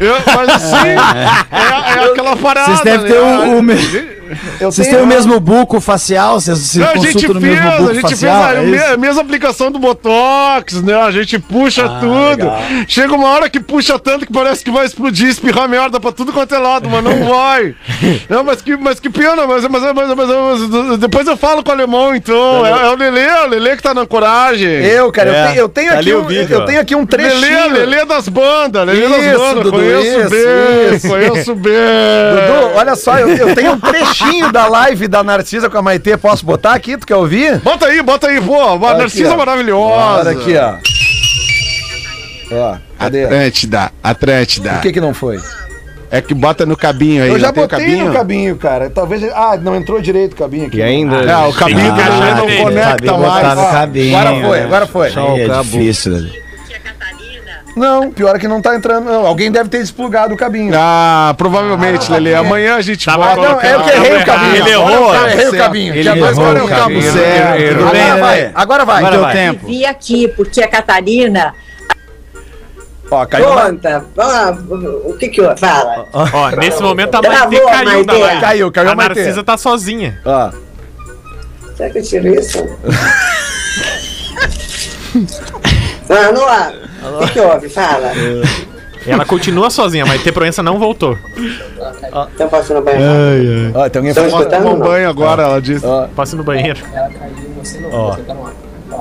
[0.00, 0.88] Eu- mas assim,
[1.52, 2.66] é, é aquela parada.
[2.76, 3.10] Vocês devem né?
[3.10, 3.62] ter o, o
[4.32, 6.40] me- Vocês têm o mesmo buco facial?
[6.40, 8.42] Vocês se Não, a gente fez, mesmo a buco gente facial?
[8.54, 10.94] fez a, é a mesma aplicação do Botox, né?
[10.94, 12.50] A gente puxa tudo.
[12.88, 16.32] Chega uma hora que puxa tanto que parece que vai explodir, espirrar merda pra tudo
[16.32, 17.74] quanto é lado, mas não vai.
[18.28, 21.70] não, mas que, mas que pena, mas, mas, mas, mas- mas- depois eu falo com
[21.70, 22.64] o alemão, então.
[22.66, 24.68] É, é o Lelê, é o Lelê que tá na coragem.
[24.68, 27.06] Eu, cara, eu É, tenho, eu tenho tá aqui um, vídeo, eu tenho aqui um
[27.10, 27.72] Lelê, trechinho.
[27.72, 29.62] Lelê das bandas, Lelê das bandas.
[29.64, 31.08] Dudu, conheço isso, bem, isso.
[31.08, 31.72] conheço bem.
[31.72, 34.12] Dudu, olha só, eu, eu tenho um trechinho
[34.52, 36.16] da live da Narcisa com a Maitê.
[36.16, 36.96] Posso botar aqui?
[36.96, 37.58] Tu quer ouvir?
[37.60, 38.60] Bota aí, bota aí, pô.
[38.60, 39.36] A Narcisa aqui, ó.
[39.36, 40.20] maravilhosa.
[40.20, 40.74] Olha aqui, ó.
[42.54, 43.24] Ó, cadê?
[43.24, 44.70] Atlântida, Atlântida.
[44.74, 45.40] Por que que não foi?
[46.10, 47.30] É que bota no cabinho aí.
[47.30, 48.90] Eu já não tem o botei no cabinho, cara.
[48.90, 49.24] Talvez.
[49.32, 50.76] Ah, não entrou direito o cabinho aqui.
[50.76, 51.16] E ainda.
[51.16, 53.70] É, o cabinho do que Lelê encaixar não conecta mais.
[53.72, 54.18] cabinho.
[54.18, 55.06] agora foi, agora foi.
[55.08, 56.41] Aí é difícil, né?
[57.74, 59.06] Não, pior é que não tá entrando.
[59.06, 59.26] Não.
[59.26, 60.72] Alguém deve ter desplugado o cabinho.
[60.76, 62.34] Ah, provavelmente, Lelê.
[62.34, 63.48] Amanhã a gente Tava bota.
[63.48, 64.56] Não, é eu que errei o cabinho.
[64.56, 65.94] Ele errou, Eu errei o cabinho.
[65.94, 67.12] Ele agora errou agora é o o cabo cabinho.
[67.12, 67.60] certo.
[67.60, 67.88] Errou.
[67.88, 69.10] Agora Bem, vai, agora vai.
[69.10, 69.32] Deu vai.
[69.32, 69.66] tempo.
[69.66, 71.54] Vi aqui, porque a Catarina.
[73.10, 73.62] Ó, caiu uma...
[73.70, 74.56] Conta, ah,
[75.04, 76.08] o que que eu fala?
[76.12, 78.40] Ó, nesse momento a Travou a caiu da live.
[78.40, 78.94] Caiu, caiu a A.
[78.94, 80.18] Narcisa tá sozinha.
[80.24, 80.50] Ó.
[81.76, 82.58] Será que eu tiro isso?
[86.08, 86.72] Ah, não há.
[87.04, 87.68] O que que houve?
[87.68, 88.12] Fala.
[89.06, 91.18] Ela continua sozinha, a Maitê Proença não voltou.
[92.30, 92.94] Estão passando bem.
[93.74, 94.54] Ó, tem alguém Estão falando.
[94.66, 94.78] ou não?
[94.78, 95.84] banho agora, ela disse.
[96.14, 96.80] Posso ir no banheiro.
[97.90, 98.16] Tá,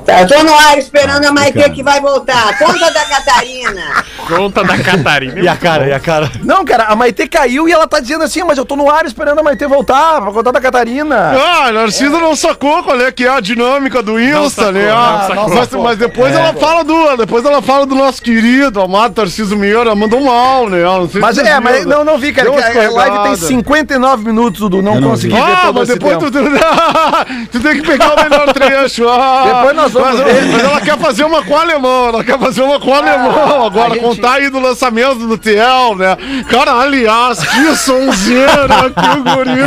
[0.07, 2.57] eu tô no ar esperando a Maitê que vai voltar.
[2.57, 3.81] Conta da Catarina.
[4.27, 5.39] Conta da Catarina.
[5.39, 6.31] E a cara, e a cara.
[6.43, 9.05] Não, cara, a Maitê caiu e ela tá dizendo assim, mas eu tô no ar
[9.05, 11.33] esperando a Maitê voltar pra contar da Catarina.
[11.37, 14.87] Ah, a Narcisa não sacou qual é que é a dinâmica do Insta, sacou, né?
[14.87, 15.49] não Ah, sacou.
[15.55, 17.17] mas, mas depois ela fala do.
[17.17, 20.83] Depois ela fala do nosso querido, amado Tarcísio Meira, mandou mal, né?
[20.83, 22.49] Não sei se Mas é, mas não, não vi, cara.
[22.49, 22.91] Deu que uma A live
[23.23, 23.37] tem escorregada.
[23.47, 24.81] 59 minutos, Dudu.
[24.81, 25.41] Não não consegui vi.
[25.41, 26.31] ver Ah, todo mas esse depois tempo.
[26.31, 29.07] tu, tu tem que pegar o melhor trecho.
[29.09, 30.45] Ah, Depois nós vamos mas, ver.
[30.51, 33.65] mas ela quer fazer uma com o alemão, ela quer fazer uma com o alemão
[33.65, 36.17] agora, a gente- contar aí do lançamento do TL, né?
[36.49, 39.62] Cara, aliás, que sonzeira que o guri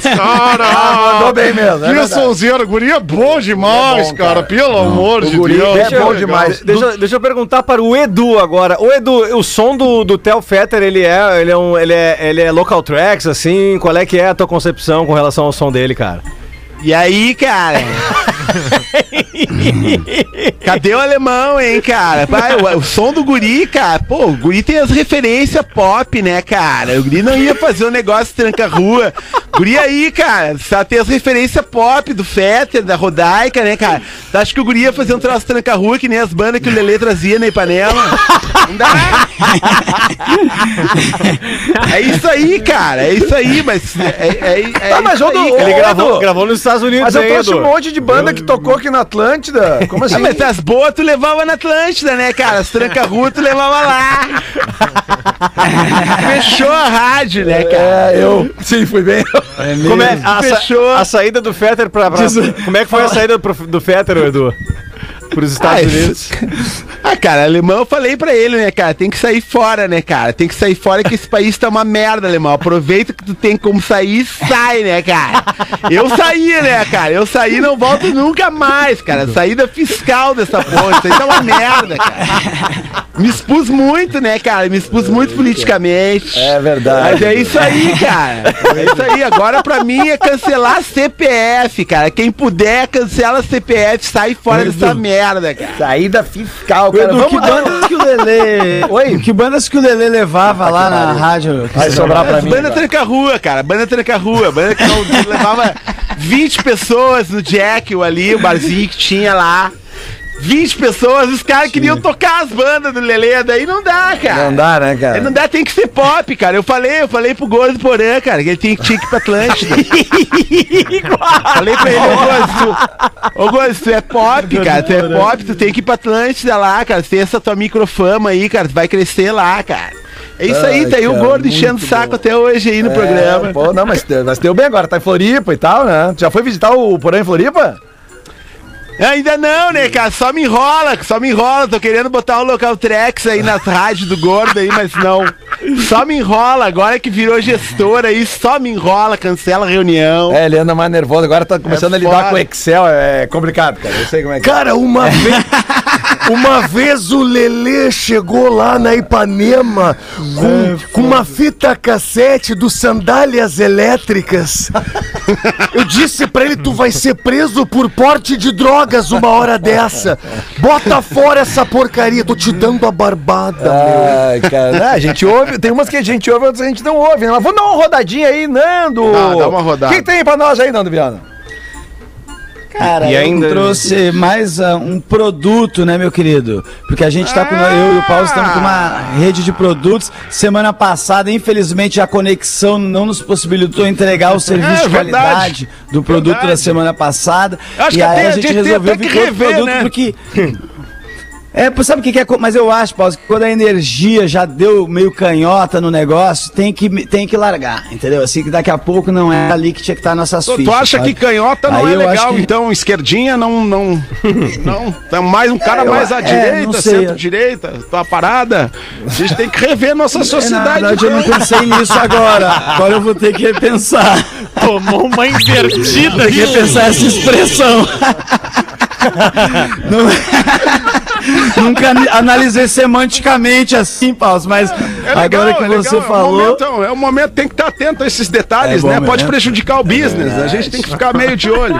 [0.00, 0.64] fez, cara.
[0.64, 2.14] Ah, mandou bem mesmo, é Que verdade.
[2.14, 4.34] sonzeira, o guri é bom demais, É bom, cara.
[4.34, 4.42] cara.
[4.44, 5.92] Pelo amor de guri Deus.
[5.92, 6.60] é bom demais.
[6.60, 8.76] Deixa, eu- deixa eu perguntar para o Edu agora.
[8.80, 12.16] O Edu, o som do, do Theo Fetter, ele é, ele, é um, ele, é,
[12.20, 13.78] ele é local tracks, assim?
[13.80, 16.22] Qual é que é a tua concepção com relação ao som dele, cara?
[16.82, 17.78] E aí, cara?
[20.64, 22.26] Cadê o alemão, hein, cara?
[22.26, 24.02] Pai, o, o som do guri, cara.
[24.02, 26.98] Pô, o guri tem as referências pop, né, cara?
[26.98, 29.12] O guri não ia fazer um negócio tranca-rua.
[29.60, 34.00] Guri aí, cara, só tem as referências pop do Fetter, da Rodaica, né, cara?
[34.32, 36.68] Tu acha que o guri ia fazer um troço tranca-rua que nem as bandas que
[36.70, 38.02] o Lelê trazia na Ipanema?
[38.70, 38.88] Não dá.
[41.92, 43.02] É isso aí, cara.
[43.02, 43.94] É isso aí, mas.
[43.98, 45.70] É, é, é Ah, mas isso ô, Du, aí, ô, cara.
[45.70, 47.58] Ele gravou, Edu, gravou nos Estados Unidos, Mas eu trouxe Edu?
[47.58, 49.86] um monte de banda que tocou aqui na Atlântida.
[49.88, 50.14] Como assim?
[50.14, 52.60] Ah, mas as boas tu levava na Atlântida, né, cara?
[52.60, 54.42] As tranca-rua tu levava lá.
[56.32, 58.12] Fechou a rádio, né, cara?
[58.12, 58.50] É, eu.
[58.62, 59.22] Sim, fui bem.
[59.88, 60.92] Como é a, sa- Fechou.
[60.92, 62.26] a saída do Fetter pra, pra-
[62.64, 64.54] Como é que foi a saída pro- do Fetter, Edu?
[65.30, 66.30] Pros Estados Ah, Unidos?
[67.02, 68.92] Ah, cara, alemão eu falei pra ele, né, cara?
[68.94, 70.32] Tem que sair fora, né, cara?
[70.32, 72.52] Tem que sair fora que esse país tá uma merda, alemão.
[72.52, 75.44] Aproveita que tu tem como sair e sai, né, cara?
[75.90, 77.12] Eu saí, né, cara?
[77.12, 79.26] Eu saí e não volto nunca mais, cara.
[79.28, 80.98] Saída fiscal dessa porra.
[80.98, 83.00] Isso aí tá uma merda, cara.
[83.18, 84.68] Me expus muito, né, cara?
[84.68, 86.38] Me expus muito politicamente.
[86.38, 87.12] É verdade.
[87.12, 88.54] Mas é isso aí, cara.
[88.76, 89.22] É isso aí.
[89.22, 92.10] Agora pra mim é cancelar CPF, cara.
[92.10, 95.19] Quem puder, cancela CPF, sai fora dessa merda,
[95.54, 95.76] cara.
[95.78, 97.04] Saída fiscal, cara.
[97.04, 98.84] Edu, Vamos que bandas que o Lelê.
[98.90, 99.18] Oi?
[99.18, 101.68] Que bandas que o Lelê levava lá na rádio?
[101.74, 102.50] Vai sobrar pra mim.
[102.50, 102.70] Banda.
[102.70, 103.62] Tranca-Rua, cara.
[103.62, 104.52] Banda Tranca-Rua.
[104.52, 104.84] Banda que
[105.28, 105.74] levava
[106.16, 109.72] 20 pessoas no Jack ali, o barzinho que tinha lá.
[110.40, 114.44] 20 pessoas, os caras queriam tocar as bandas do Lelê, daí não dá, cara.
[114.44, 115.20] Não dá, né, cara?
[115.20, 116.56] Não dá, tem que ser pop, cara.
[116.56, 119.76] Eu falei, eu falei pro Gordo Porã, cara, que ele tem que ir pra Atlântida.
[121.54, 125.44] falei pra ele, ô Gordo, tu, ô Gordo, tu é pop, cara, tu é pop,
[125.44, 128.74] tu tem que ir pra Atlântida lá, cara, tem essa tua microfama aí, cara, tu
[128.74, 129.92] vai crescer lá, cara.
[130.38, 132.14] É isso aí, Ai, tá aí o cara, Gordo enchendo o saco bom.
[132.16, 133.52] até hoje aí no É, programa.
[133.52, 136.14] Pô, não, mas, mas deu bem agora, tá em Floripa e tal, né?
[136.16, 137.78] Tu já foi visitar o Porã em Floripa?
[139.00, 140.10] Ainda não, né, cara?
[140.10, 141.66] Só me enrola, só me enrola.
[141.66, 145.24] Tô querendo botar o local Trex aí nas rádios do gordo aí, mas não.
[145.88, 146.66] Só me enrola.
[146.66, 150.32] Agora que virou gestor aí, só me enrola, cancela a reunião.
[150.32, 152.28] É, ele anda mais nervoso, agora tá começando É a lidar foda.
[152.28, 153.94] com o Excel, é complicado, cara.
[153.94, 155.44] Eu sei como é que Cara, uma vez.
[156.30, 159.96] Uma vez o Lelê chegou lá na Ipanema
[160.36, 164.70] com, com uma fita cassete do Sandálias Elétricas.
[165.74, 168.52] Eu disse pra ele: tu vai ser preso por porte de
[168.90, 170.18] drogas uma hora dessa.
[170.58, 174.28] Bota fora essa porcaria, tô te dando a barbada, meu.
[174.30, 176.82] Ai, cara, né, a gente ouve, tem umas que a gente ouve, outras a gente
[176.82, 177.32] não ouve, né?
[177.32, 179.12] Mas vamos dar uma rodadinha aí, Nando!
[179.12, 179.92] Dá, dá uma rodada.
[179.92, 181.20] O que, que tem pra nós aí, Nando Viana?
[182.72, 186.64] Cara, E ainda- trouxe mais ah, um produto, né, meu querido?
[186.86, 187.54] Porque a gente tá com.
[187.56, 190.10] Eu e o Paulo estamos com uma rede de produtos.
[190.30, 195.10] Semana passada, infelizmente, a conexão não nos possibilitou entregar o serviço É, de verdade.
[195.10, 196.60] qualidade do produto da Verdade.
[196.60, 197.58] semana passada.
[197.78, 199.80] Acho e aí a a gente resolveu vir com outro rever, produto né?
[199.82, 200.14] porque.
[201.52, 202.26] É, sabe o que, que é?
[202.38, 206.72] Mas eu acho, Paulo, que quando a energia já deu meio canhota no negócio, tem
[206.72, 208.22] que, tem que largar, entendeu?
[208.22, 210.56] Assim que daqui a pouco não é ali que tinha que estar nossas Tu, tu
[210.58, 210.74] fichas.
[210.74, 211.12] acha sabe?
[211.12, 213.64] que canhota não Aí é legal, que- então esquerdinha não.
[213.64, 214.00] Não.
[214.64, 217.00] não é mais um cara É, eu- mais à é, direita, não sei.
[217.00, 218.70] centro-direita, tua parada.
[219.04, 220.80] A gente tem que rever nossa É, na sociedade.
[220.84, 222.48] verdade, eu não pensei nisso agora.
[222.48, 224.24] Agora eu vou ter que repensar.
[224.60, 226.52] Tomou uma invertida Tem que aqui.
[226.52, 227.88] repensar essa expressão.
[229.90, 230.10] Não-
[231.56, 236.40] Nunca analisei semanticamente assim, Paulo, mas É agora legal, que é você legal, falou.
[236.40, 238.94] É o, momento, é o momento, tem que estar atento a esses detalhes, É né?
[238.94, 239.06] mesmo.
[239.06, 240.32] Pode prejudicar o business.
[240.38, 241.76] a gente tem que ficar meio de olho.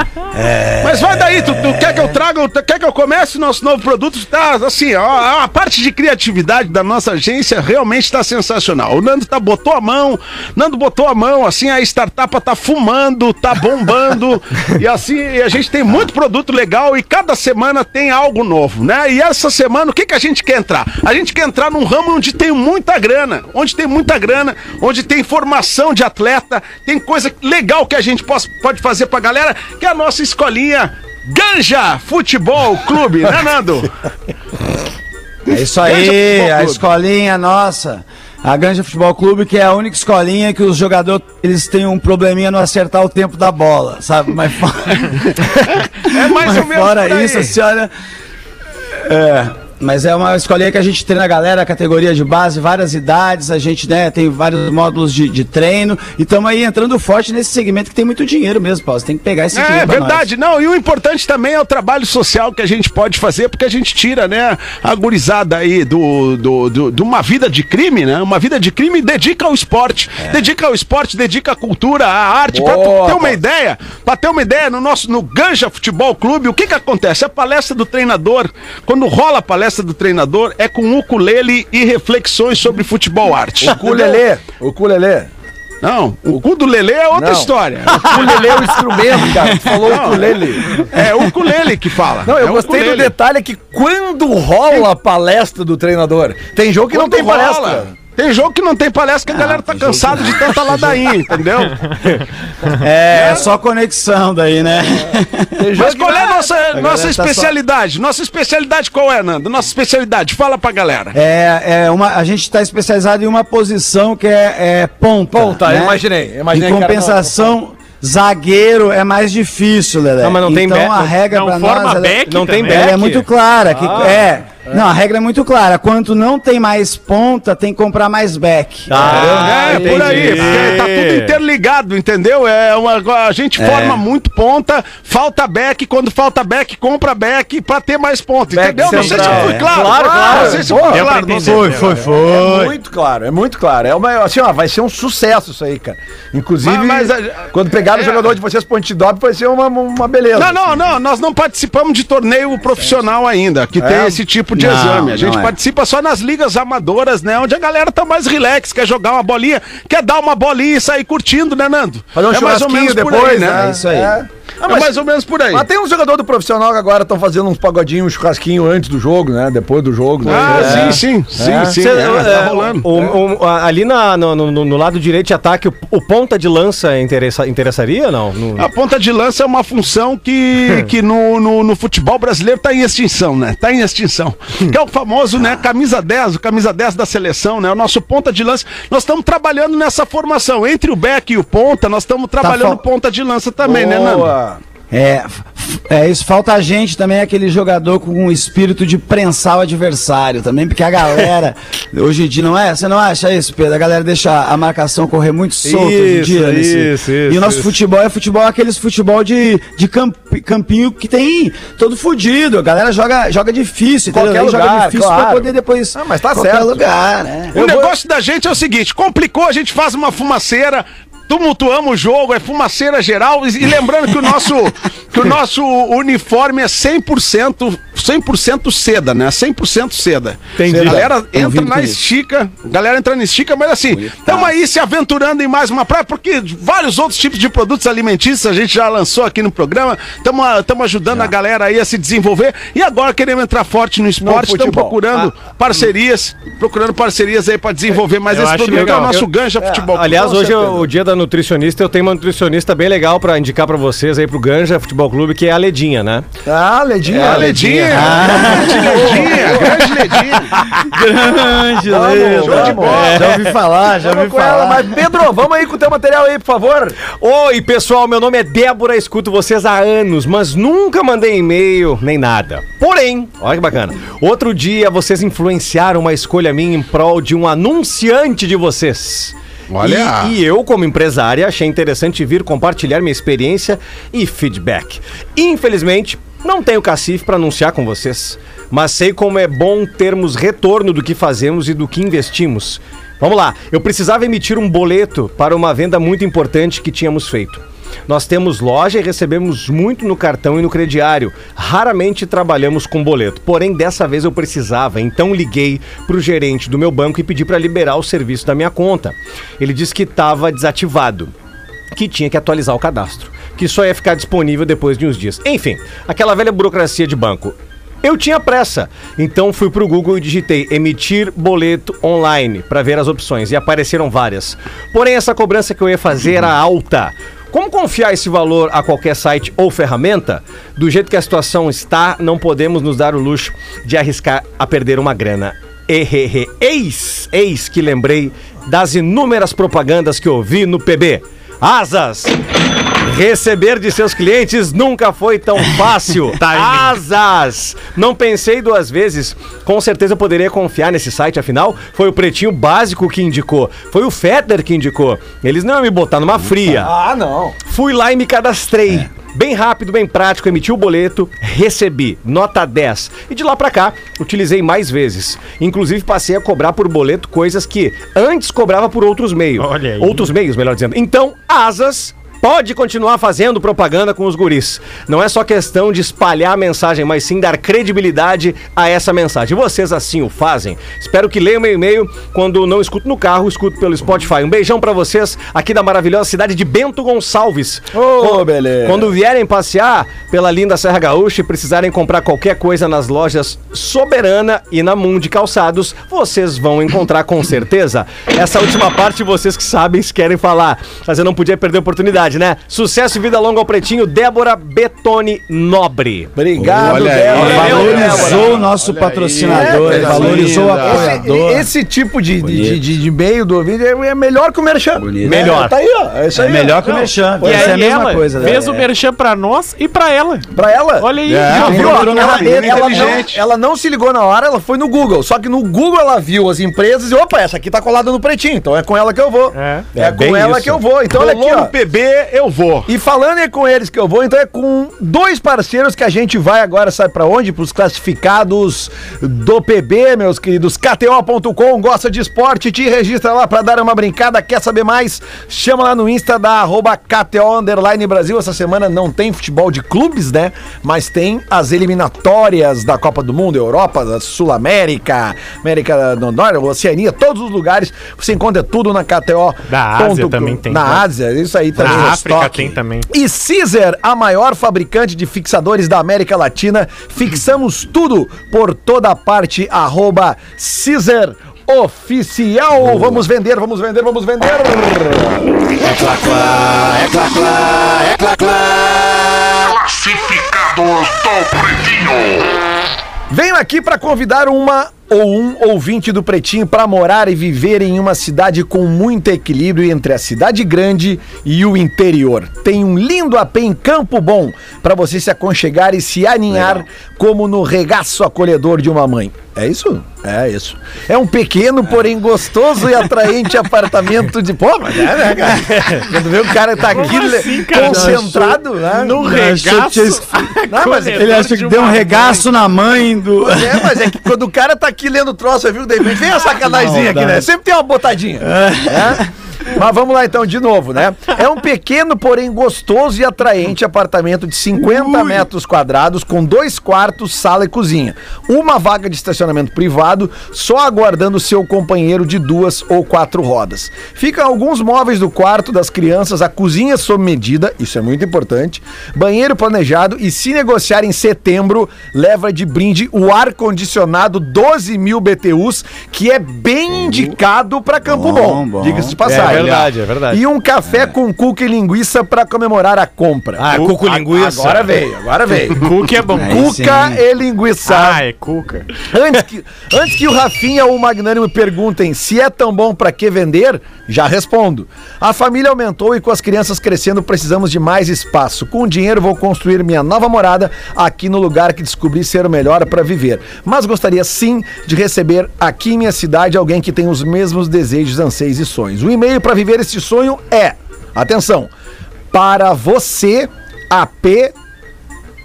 [0.85, 3.41] Mas vai daí, tu, tu quer que eu traga, tu quer que eu comece o
[3.41, 4.25] nosso novo produto?
[4.27, 8.97] Tá, assim, ó, a parte de criatividade da nossa agência realmente está sensacional.
[8.97, 10.19] O Nando tá, botou a mão,
[10.55, 14.43] Nando botou a mão, assim, a startup tá fumando, tá bombando,
[14.81, 19.13] e assim, a gente tem muito produto legal e cada semana tem algo novo, né?
[19.13, 20.87] E essa semana, o que, que a gente quer entrar?
[21.05, 25.03] A gente quer entrar num ramo onde tem muita grana, onde tem muita grana, onde
[25.03, 29.57] tem formação de atleta, tem coisa legal que a gente possa, pode fazer pra galera,
[29.79, 30.93] que é a nossa escolinha
[31.29, 33.91] Ganja Futebol Clube, né, Nando?
[35.47, 38.05] É isso aí, a escolinha nossa.
[38.43, 41.99] A Ganja Futebol Clube, que é a única escolinha que os jogadores eles têm um
[41.99, 44.33] probleminha no acertar o tempo da bola, sabe?
[44.33, 44.73] Mas fora,
[46.09, 47.91] É mais mas ou menos fora isso, a senhora.
[49.11, 49.70] É.
[49.81, 53.51] Mas é uma escolinha que a gente treina a galera, categoria de base, várias idades,
[53.51, 55.99] a gente né, tem vários módulos de, de treino.
[56.19, 59.01] E estamos aí entrando forte nesse segmento que tem muito dinheiro mesmo, Paulo.
[59.01, 61.61] Você tem que pegar esse É dinheiro pra verdade, não, e o importante também é
[61.61, 65.57] o trabalho social que a gente pode fazer, porque a gente tira, né, a gurizada
[65.57, 69.03] aí do, do, do- de uma vida de crime, né, uma vida de crime e
[69.03, 73.79] dedica ao esporte, dedica ao esporte, dedica à cultura, à arte, Boa, ter uma ideia,
[74.05, 77.25] pra ter uma ideia, no nosso, no Ganja Futebol Clube, o que que acontece?
[77.25, 78.51] A palestra do treinador,
[78.85, 83.69] quando rola a palestra do treinador, é com ukulele e reflexões sobre futebol arte.
[84.61, 85.25] O culelê.
[85.83, 87.33] Não, o cu do Lelê é outra Não.
[87.33, 87.81] história.
[87.87, 89.57] O culelê é o instrumento, cara.
[89.57, 90.55] Tu falou o culele.
[90.93, 92.23] É o ukulele que fala.
[92.27, 93.03] Não, eu É gostei do ukulele.
[93.03, 97.39] detalhe que quando rola a palestra do treinador, tem jogo que não Quando tem rola,
[97.39, 97.87] palestra.
[98.17, 101.59] Tem jogo que não tem palestra que a galera tá cansada de tanta ladainha, entendeu?
[102.85, 104.83] É, é só conexão daí, né?
[105.59, 108.01] Tem jogo Mas qual é a nossa, galera nossa tá só- especialidade?
[108.01, 109.49] Nossa especialidade qual é, Nando?
[109.49, 111.13] Nossa especialidade, fala pra galera.
[111.15, 115.39] É, é uma, a gente está especializado em uma posição que é, é ponta.
[115.39, 115.79] Ponta, né?
[115.79, 120.23] eu imaginei, imaginei Em compensação, zagueiro é mais difícil, Lelé.
[120.25, 122.35] Não, mas não tem então back, a não- regra Não forma nós ela, é- back
[122.35, 122.77] não tem também.
[122.77, 122.99] ela é back?
[123.01, 123.75] muito clara.
[123.75, 125.79] Que, Ah, é, Não, a regra é muito clara.
[125.79, 128.87] Quanto não tem mais ponta, tem que comprar mais back.
[128.91, 132.47] Ah, é, por aí, porque tá tudo interligado, entendeu?
[132.47, 133.67] É uma, a gente É.
[133.67, 138.69] forma muito ponta, falta back, quando falta back, compra back pra ter mais ponta, Back
[138.73, 138.85] entendeu?
[138.93, 139.59] Não sei se central, fui é.
[139.59, 139.81] claro.
[139.83, 140.43] Claro, claro.
[140.45, 141.27] Não sei se fui pra claro.
[141.27, 141.55] não sei.
[141.73, 142.61] Foi, foi.
[142.61, 143.89] É muito claro, é muito claro.
[143.89, 145.99] É uma, assim, ó, vai ser um sucesso isso aí, cara.
[146.35, 148.05] Inclusive, Mas- mas quando pegar o é.
[148.05, 150.39] jogador de vocês pro antidop, vai ser uma, uma beleza.
[150.39, 154.67] Não, não, não, nós não participamos de torneio profissional ainda, que tem esse tipo de
[154.67, 155.13] Não, exame.
[155.13, 155.43] A gente é.
[155.43, 157.39] participa só nas ligas amadoras, né?
[157.39, 160.81] Onde a galera tá mais relax, quer jogar uma bolinha, quer dar uma bolinha e
[160.81, 162.03] sair curtindo, né, Nando?
[162.15, 163.67] Fazer um é mais ou menos por depois, aí, né?
[163.67, 163.97] É isso aí.
[163.97, 164.25] É.
[164.63, 165.53] Ah, é mais ou menos por aí.
[165.55, 168.91] Mas tem uns jogadores do profissional que agora estão fazendo uns pagodinhos, um churrasquinho antes
[168.91, 169.51] do jogo, né?
[169.51, 170.25] Depois do jogo.
[170.25, 170.33] né?
[170.35, 170.93] Ah, É.
[170.93, 171.65] sim, sim, sim, É.
[171.65, 171.83] sim.
[171.83, 172.81] Cê- é, é, tá rolando.
[172.87, 176.47] o- o- ali na- no, no- no lado direito de ataque, o, o ponta de
[176.47, 178.33] lança interessa- interessaria ou não?
[178.35, 182.61] No- A ponta de lança é uma função que, que no, no, no futebol brasileiro
[182.61, 183.57] tá em extinção, né?
[183.59, 184.35] Tá em extinção.
[184.71, 185.57] Que é o famoso, né?
[185.57, 187.71] Camisa 10, o camisa 10 da seleção, né?
[187.71, 188.65] O nosso ponta de lança.
[188.91, 190.67] Nós estamos trabalhando nessa formação.
[190.67, 193.99] Entre o back e o ponta, nós estamos trabalhando fal- ponta de lança também, né,
[193.99, 194.70] Nando?
[194.93, 195.25] É,
[195.89, 196.25] é isso.
[196.25, 200.83] Falta a gente também, aquele jogador com um espírito de prensar o adversário também, porque
[200.83, 201.55] a galera,
[201.97, 202.75] hoje em dia, não é?
[202.75, 203.75] Você não acha isso, Pedro?
[203.75, 206.47] A galera deixa a marcação correr muito solta hoje em Isso, dia.
[206.49, 207.63] nesse- isso, isso, E o nosso isso.
[207.63, 212.59] futebol é futebol, aqueles futebol de, de camp- campinho que tem todo fudido.
[212.59, 214.33] A galera joga, joga difícil, entendeu?
[214.33, 215.37] Qualquer Aí joga lugar, difícil pra claro.
[215.37, 215.97] poder depois.
[215.97, 216.67] Ah, mas tá qualquer certo.
[216.67, 217.53] lugar, né?
[217.55, 220.85] O negócio da gente é o seguinte: complicou, a gente faz uma fumaceira.
[221.31, 223.47] Tumultuamos o jogo, é fumaceira geral.
[223.47, 224.53] E, lembrando que o nosso,
[225.13, 229.29] que o nosso uniforme é 100%, 100% seda, né?
[229.29, 230.37] 100% seda.
[230.55, 230.81] Entendi.
[230.81, 234.67] A galera entra vindo na estica, a galera entra na estica, mas assim, estamos aí
[234.67, 238.75] se aventurando em mais uma praia, porque vários outros tipos de produtos alimentícios a gente
[238.75, 239.97] já lançou aqui no programa.
[240.17, 242.53] Estamos ajudando a galera aí a se desenvolver.
[242.75, 244.83] E agora queremos entrar forte no esporte, estamos futebol.
[244.83, 249.01] procurando parcerias, procurando parcerias aí para desenvolver mais Eu esse produto, que é legal.
[249.01, 250.05] o nosso Eu- Ganja Futebol Clube.
[250.05, 251.83] Aliás, hoje é o dia da nutricionista.
[251.83, 255.35] Eu tenho uma nutricionista bem legal pra indicar pra vocês aí pro Ganja Futebol Clube,
[255.35, 256.25] que é a Ledinha, né?
[256.47, 257.21] Ah, Ledinha.
[257.21, 260.43] É a Ledinha, grande Ledinha, grande Ledinha.
[261.01, 263.19] Grande, Vamos, Show de bola.
[263.19, 264.67] Já ouvi falar, já ouvi com ela, falar.
[264.69, 266.93] mas Pedro, vamos aí com o teu material aí, por favor.
[267.21, 272.19] Oi, pessoal, meu nome é Débora, escuto vocês há anos, mas nunca mandei e-mail nem
[272.19, 272.63] nada.
[272.79, 273.95] Porém, olha que bacana.
[274.21, 279.35] Outro dia vocês influenciaram uma escolha minha em prol de um anunciante de vocês.
[279.71, 280.27] Olha.
[280.29, 283.79] E, e eu, como empresária, achei interessante vir compartilhar minha experiência
[284.13, 285.01] e feedback.
[285.37, 288.39] Infelizmente, não tenho cacife para anunciar com vocês,
[288.71, 292.81] mas sei como é bom termos retorno do que fazemos e do que investimos.
[293.21, 297.61] Vamos lá, eu precisava emitir um boleto para uma venda muito importante que tínhamos feito.
[298.09, 301.31] Nós temos loja e recebemos muito no cartão e no crediário.
[301.55, 303.41] Raramente trabalhamos com boleto.
[303.43, 307.45] Porém, dessa vez eu precisava, então liguei para o gerente do meu banco e pedi
[307.45, 309.15] para liberar o serviço da minha conta.
[309.61, 311.29] Ele disse que estava desativado
[311.97, 315.41] que tinha que atualizar o cadastro, que só ia ficar disponível depois de uns dias.
[315.45, 315.77] Enfim,
[316.09, 317.53] aquela velha burocracia de banco.
[318.03, 318.89] Eu tinha pressa,
[319.19, 324.11] então fui pro Google e digitei emitir boleto online para ver as opções e apareceram
[324.11, 324.57] várias.
[324.93, 327.13] Porém, essa cobrança que eu ia fazer era alta.
[327.51, 330.43] Como confiar esse valor a qualquer site ou ferramenta?
[330.79, 333.53] Do jeito que a situação está, não podemos nos dar o luxo
[333.85, 335.55] de arriscar a perder uma grana.
[335.89, 338.31] Eis, eis que lembrei
[338.69, 341.21] das inúmeras propagandas que ouvi no PB.
[341.61, 342.25] Asas!
[343.17, 346.33] Receber de seus clientes nunca foi tão fácil.
[346.41, 347.77] Asas!
[347.97, 349.37] Não pensei duas vezes.
[349.65, 353.71] Com certeza eu poderia confiar nesse site, afinal, foi o Pretinho Básico que indicou.
[353.93, 355.19] Foi o Fetter que indicou.
[355.45, 356.85] Eles não iam me botar numa fria.
[356.87, 357.53] Ah, não.
[357.67, 359.07] Fui lá e me cadastrei.
[359.35, 363.11] Bem rápido, bem prático, emiti o boleto, recebi, nota 10.
[363.31, 365.39] E de lá pra cá, utilizei mais vezes.
[365.61, 369.65] Inclusive, passei a cobrar por boleto coisas que antes cobrava por outros meios.
[369.65, 370.01] Olha aí.
[370.01, 370.97] Outros meios, melhor dizendo.
[370.97, 372.15] Então, asas.
[372.41, 374.81] Pode continuar fazendo propaganda com os guris.
[375.07, 379.57] Não é só questão de espalhar a mensagem, mas sim dar credibilidade a essa mensagem.
[379.57, 380.79] Vocês assim o fazem?
[380.99, 382.09] Espero que leiam meu e-mail.
[382.33, 384.43] Quando não escuto no carro, escuto pelo Spotify.
[384.45, 387.83] Um beijão pra vocês aqui da maravilhosa cidade de Bento Gonçalves.
[387.95, 388.87] Ô, Quando- beleza.
[388.87, 394.63] Quando vierem passear pela linda Serra Gaúcha e precisarem comprar qualquer coisa nas lojas Soberana
[394.73, 398.07] e na Mundi Calçados, vocês vão encontrar com certeza.
[398.27, 401.81] Essa última parte vocês que sabem se querem falar, mas eu não podia perder a
[401.81, 402.57] oportunidade, né?
[402.69, 406.29] Sucesso e vida longa ao Pretinho, Débora Betone Nobre.
[406.33, 407.21] Obrigado, Olha aí.
[407.21, 407.55] Débora.
[407.55, 411.51] Valorizou o nosso patrocinador, É, valorizou o Esse, apoiador.
[411.53, 414.99] esse tipo de, de, de, de e-mail do vídeo é é melhor que o Merchan.
[415.01, 415.29] Bonito.
[415.29, 415.67] Melhor.
[415.67, 416.17] É, tá aí, ó.
[416.19, 416.53] É isso É aí.
[416.53, 417.41] melhor que o Não, Merchan.
[417.43, 418.41] E Essa é a aí mesma ela coisa.
[418.41, 418.73] fez né?
[418.73, 420.39] o merchan pra nós e pra ela.
[420.57, 421.01] Pra ela.
[421.03, 421.35] Olha aí.
[421.35, 421.89] É, viu?
[421.91, 425.23] Ela, ela não, ela não se ligou na hora, ela foi no Google.
[425.23, 428.19] Só que no Google ela viu as empresas e, opa, essa aqui tá colada no
[428.21, 429.53] pretinho, então é com ela que eu vou.
[429.57, 429.83] É.
[429.95, 430.63] É, É com ela isso.
[430.63, 431.03] que eu vou.
[431.03, 431.61] Então olha aqui, ó.
[431.61, 431.99] no PB,
[432.33, 432.85] eu vou.
[432.89, 436.09] E falando é com eles que eu vou, então é com dois parceiros que a
[436.09, 437.53] gente vai agora, sabe pra onde?
[437.53, 438.91] Pros classificados
[439.21, 440.77] do PB, meus queridos.
[440.77, 445.21] KTO.com, gosta de esporte, te registra lá pra dar uma brincada, quer saber mais?
[445.49, 448.39] Chama lá no Insta da arroba KTO Underline Brasil.
[448.39, 450.53] Essa semana não tem futebol de clubes, né?
[450.83, 457.13] Mas tem as eliminatórias da Copa do Mundo, Europa, da Sul-América, América do Norte, Oceania,
[457.13, 457.93] todos os lugares.
[458.17, 459.55] Você encontra tudo na KTO.
[459.69, 460.95] Da Ásia também tem, Na né?
[461.05, 461.93] Ásia, isso aí também.
[462.13, 462.57] África estoque.
[462.57, 463.01] tem também.
[463.15, 466.89] E Caesar, a maior fabricante de fixadores da América Latina.
[467.09, 469.69] Fixamos tudo por toda parte.
[469.71, 470.37] Arroba
[470.85, 471.35] Caesar
[471.67, 472.99] Oficial.
[472.99, 474.51] Vamos vender, vamos vender, vamos vender.
[483.31, 487.99] Venho aqui para convidar uma ou um ouvinte do Pretinho para morar e viver em
[487.99, 492.49] uma cidade com muito equilíbrio entre a cidade grande e o interior.
[492.63, 496.87] Tem um lindo AP em Campo Bom para você se aconchegar e se aninhar
[497.19, 499.33] como no regaço acolhedor de uma mãe.
[499.61, 500.03] É isso?
[500.25, 500.75] É isso.
[501.07, 504.55] É um pequeno, porém gostoso e atraente apartamento de.
[504.55, 506.07] Pô, mas é, né, cara?
[506.11, 507.89] Quando vê o cara tá aqui assim, cara?
[507.89, 509.05] concentrado, né?
[509.05, 510.23] No tinha- regaço.
[510.71, 513.51] Não, mas Ele acha que deu um regaço na mãe do.
[513.51, 515.85] É, mas é que quando o cara tá aqui lendo troço, você viu?
[515.85, 517.41] De repente vem a sacanagemzinha aqui, né?
[517.43, 518.41] Sempre tem uma botadinha.
[518.41, 519.33] né?
[519.79, 521.15] Mas vamos lá então, de novo, né?
[521.39, 527.35] É um pequeno, porém gostoso e atraente apartamento de 50 metros quadrados, com dois quartos,
[527.35, 528.15] sala e cozinha.
[528.49, 533.91] Uma vaga de estacionamento privado, só aguardando seu companheiro de duas ou quatro rodas.
[534.15, 538.83] Ficam alguns móveis do quarto das crianças, a cozinha sob medida, isso é muito importante,
[539.15, 545.85] banheiro planejado e se negociar em setembro, leva de brinde o ar-condicionado 12 mil BTUs,
[546.11, 548.83] que é bem indicado para Campo Bom, Bom, bom.
[548.83, 549.50] diga-se de passagem.
[549.53, 550.41] É verdade, é verdade.
[550.41, 553.59] E um café com cuca e linguiça para comemorar a compra.
[553.61, 554.61] Ah, Cu- cuca e linguiça.
[554.61, 555.77] Agora veio, agora veio.
[555.81, 556.39] Cookie é bom.
[556.39, 557.15] Cuca sim.
[557.19, 557.95] e linguiça.
[557.97, 558.87] Ah, é cuca.
[559.15, 563.13] Antes que, antes que o Rafinha ou o Magnânimo perguntem se é tão bom pra
[563.13, 564.87] que vender, já respondo.
[565.21, 568.67] A família aumentou e com as crianças crescendo precisamos de mais espaço.
[568.67, 572.51] Com o dinheiro vou construir minha nova morada aqui no lugar que descobri ser o
[572.51, 573.41] melhor pra viver.
[573.65, 578.19] Mas gostaria sim de receber aqui em minha cidade alguém que tem os mesmos desejos,
[578.19, 579.03] anseios e sonhos.
[579.03, 580.75] O e-mail pra viver esse sonho é,
[581.15, 581.69] atenção,
[582.31, 583.49] para você
[583.89, 584.55] AP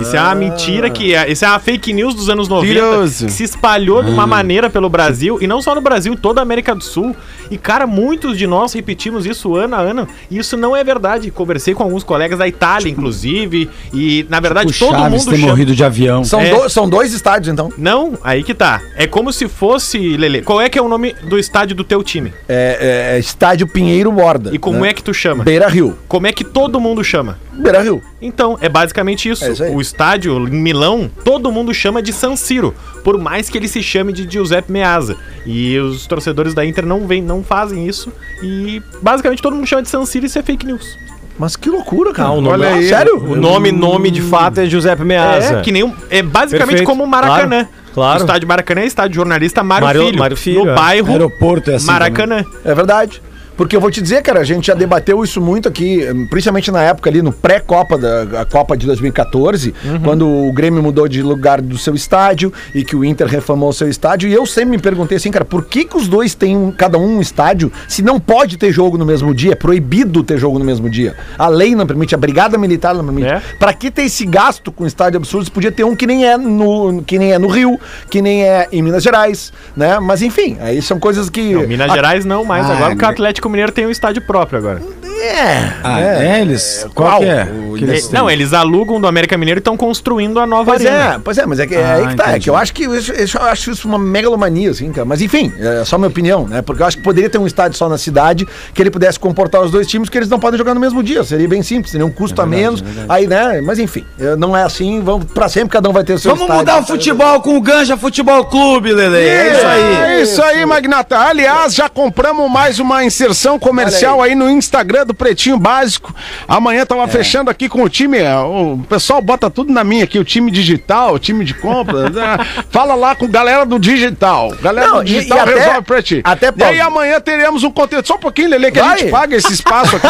[0.00, 3.26] Isso é uma mentira que é, isso é uma fake news dos anos 90 Mentiroso.
[3.26, 6.40] que se espalhou de uma maneira pelo Brasil e não só no Brasil, em toda
[6.40, 7.14] a América do Sul.
[7.50, 11.30] E cara, muitos de nós repetimos isso ano a ano e isso não é verdade.
[11.30, 15.36] Conversei com alguns colegas da Itália, inclusive, e na verdade O todo Chaves mundo ter
[15.38, 16.24] chama morrido de avião.
[16.24, 16.50] São, É.
[16.54, 17.72] do- são dois estádios, então.
[17.76, 18.80] Não, aí que tá.
[18.96, 20.42] É como se fosse, Lele.
[20.42, 22.32] Qual é que é o nome do estádio do teu time?
[22.48, 24.50] É, é Estádio Pinheiro Borda.
[24.54, 24.90] E como né?
[24.90, 25.44] é que tu chama?
[25.44, 25.98] Beira Rio.
[26.08, 27.38] Como é que todo mundo chama?
[27.52, 28.02] Beira Rio.
[28.20, 29.44] Então, é basicamente isso.
[29.44, 29.63] É isso.
[29.72, 33.82] O estádio em Milão, todo mundo chama de San Siro, por mais que ele se
[33.82, 35.16] chame de Giuseppe Meazza.
[35.46, 38.12] E os torcedores da Inter não vêm, não fazem isso.
[38.42, 40.96] E basicamente todo mundo chama de San Siro e isso é fake news.
[41.38, 42.28] Mas que loucura, cara.
[42.28, 42.88] Ah, o nome- Olha aí.
[42.88, 43.16] Sério?
[43.18, 45.58] O nome, nome de fato é Giuseppe Meazza.
[45.58, 46.86] É, que nem um- é basicamente Perfeito.
[46.86, 47.64] como o Maracanã.
[47.64, 48.18] Claro, claro.
[48.20, 50.18] O estádio Maracanã é estádio jornalista Mário, Mário- Filho.
[50.18, 50.74] Mário Filho, no é.
[50.76, 52.44] bairro Aeroporto é assim Maracanã.
[52.64, 53.20] É verdade.
[53.56, 56.00] Porque eu vou te dizer, cara, a gente já debateu isso muito aqui,
[56.30, 61.06] principalmente na época ali, no pré-Copa da a Copa de 2014, quando o Grêmio mudou
[61.08, 64.28] de lugar do seu estádio e que o Inter reformou o seu estádio.
[64.28, 66.98] E eu sempre me perguntei assim, cara, por que, que os dois têm um- cada
[66.98, 69.52] um um estádio se não pode ter jogo no mesmo dia?
[69.52, 71.14] É proibido ter jogo no mesmo dia.
[71.38, 73.28] A lei não permite, a Brigada Militar não permite.
[73.28, 73.40] É.
[73.58, 75.44] Pra que ter esse gasto com estádio absurdo?
[75.44, 77.78] Se podia ter um que nem é no, que nem é no Rio,
[78.10, 79.98] que nem é em Minas Gerais, né?
[80.00, 81.54] Mas enfim, aí são coisas que.
[81.54, 82.64] Não, Minas a- Gerais não mais.
[82.64, 83.14] Ah, agora porque o né?
[83.44, 85.03] Atlético Mineiro tem um estádio próprio agora.
[85.24, 85.72] É.
[85.82, 86.86] Ah, é, eles?
[86.94, 87.20] Qual, qual?
[87.20, 87.44] que é?
[87.44, 90.84] O- eles É, não, eles alugam do América Mineiro e estão construindo a nova Pois
[90.86, 91.14] arena.
[91.14, 92.32] é, pois é, mas é que é Ah, aí que tá.
[92.32, 95.04] É que eu acho que isso, isso- eu acho isso uma megalomania, assim, cara.
[95.04, 96.62] Mas enfim, é só minha opinião, né?
[96.62, 99.60] Porque eu acho que poderia ter um estádio só na cidade que ele pudesse comportar
[99.62, 101.24] os dois times, que eles não podem jogar no mesmo dia.
[101.24, 102.82] Seria bem simples, seria um custo a menos.
[103.08, 103.60] aí, né?
[103.60, 105.00] Mas enfim, é, não é assim.
[105.02, 106.60] Vamos pra sempre, cada um vai ter o seu Vamos estádio.
[106.60, 109.16] mudar o futebol com o Ganja Futebol Clube, Lele.
[109.16, 109.94] É isso aí.
[110.18, 111.18] É isso aí, Magnata.
[111.18, 114.34] Aliás, já compramos mais uma inserção comercial aí.
[114.34, 116.14] no Instagram do Pretinho Básico.
[116.48, 118.18] Amanhã tava fechando aqui com o time.
[118.18, 122.10] é, O pessoal bota tudo na minha aqui, o time digital, o time de compra.
[122.10, 122.38] né?
[122.70, 124.52] Fala lá com galera do digital.
[124.60, 126.20] Galera Não, do e- digital e até- resolve pra ti.
[126.24, 128.06] até e aí amanhã teremos um conteúdo.
[128.06, 128.98] Só um pouquinho, Lele, que a Vai.
[128.98, 130.06] gente paga esse espaço aqui.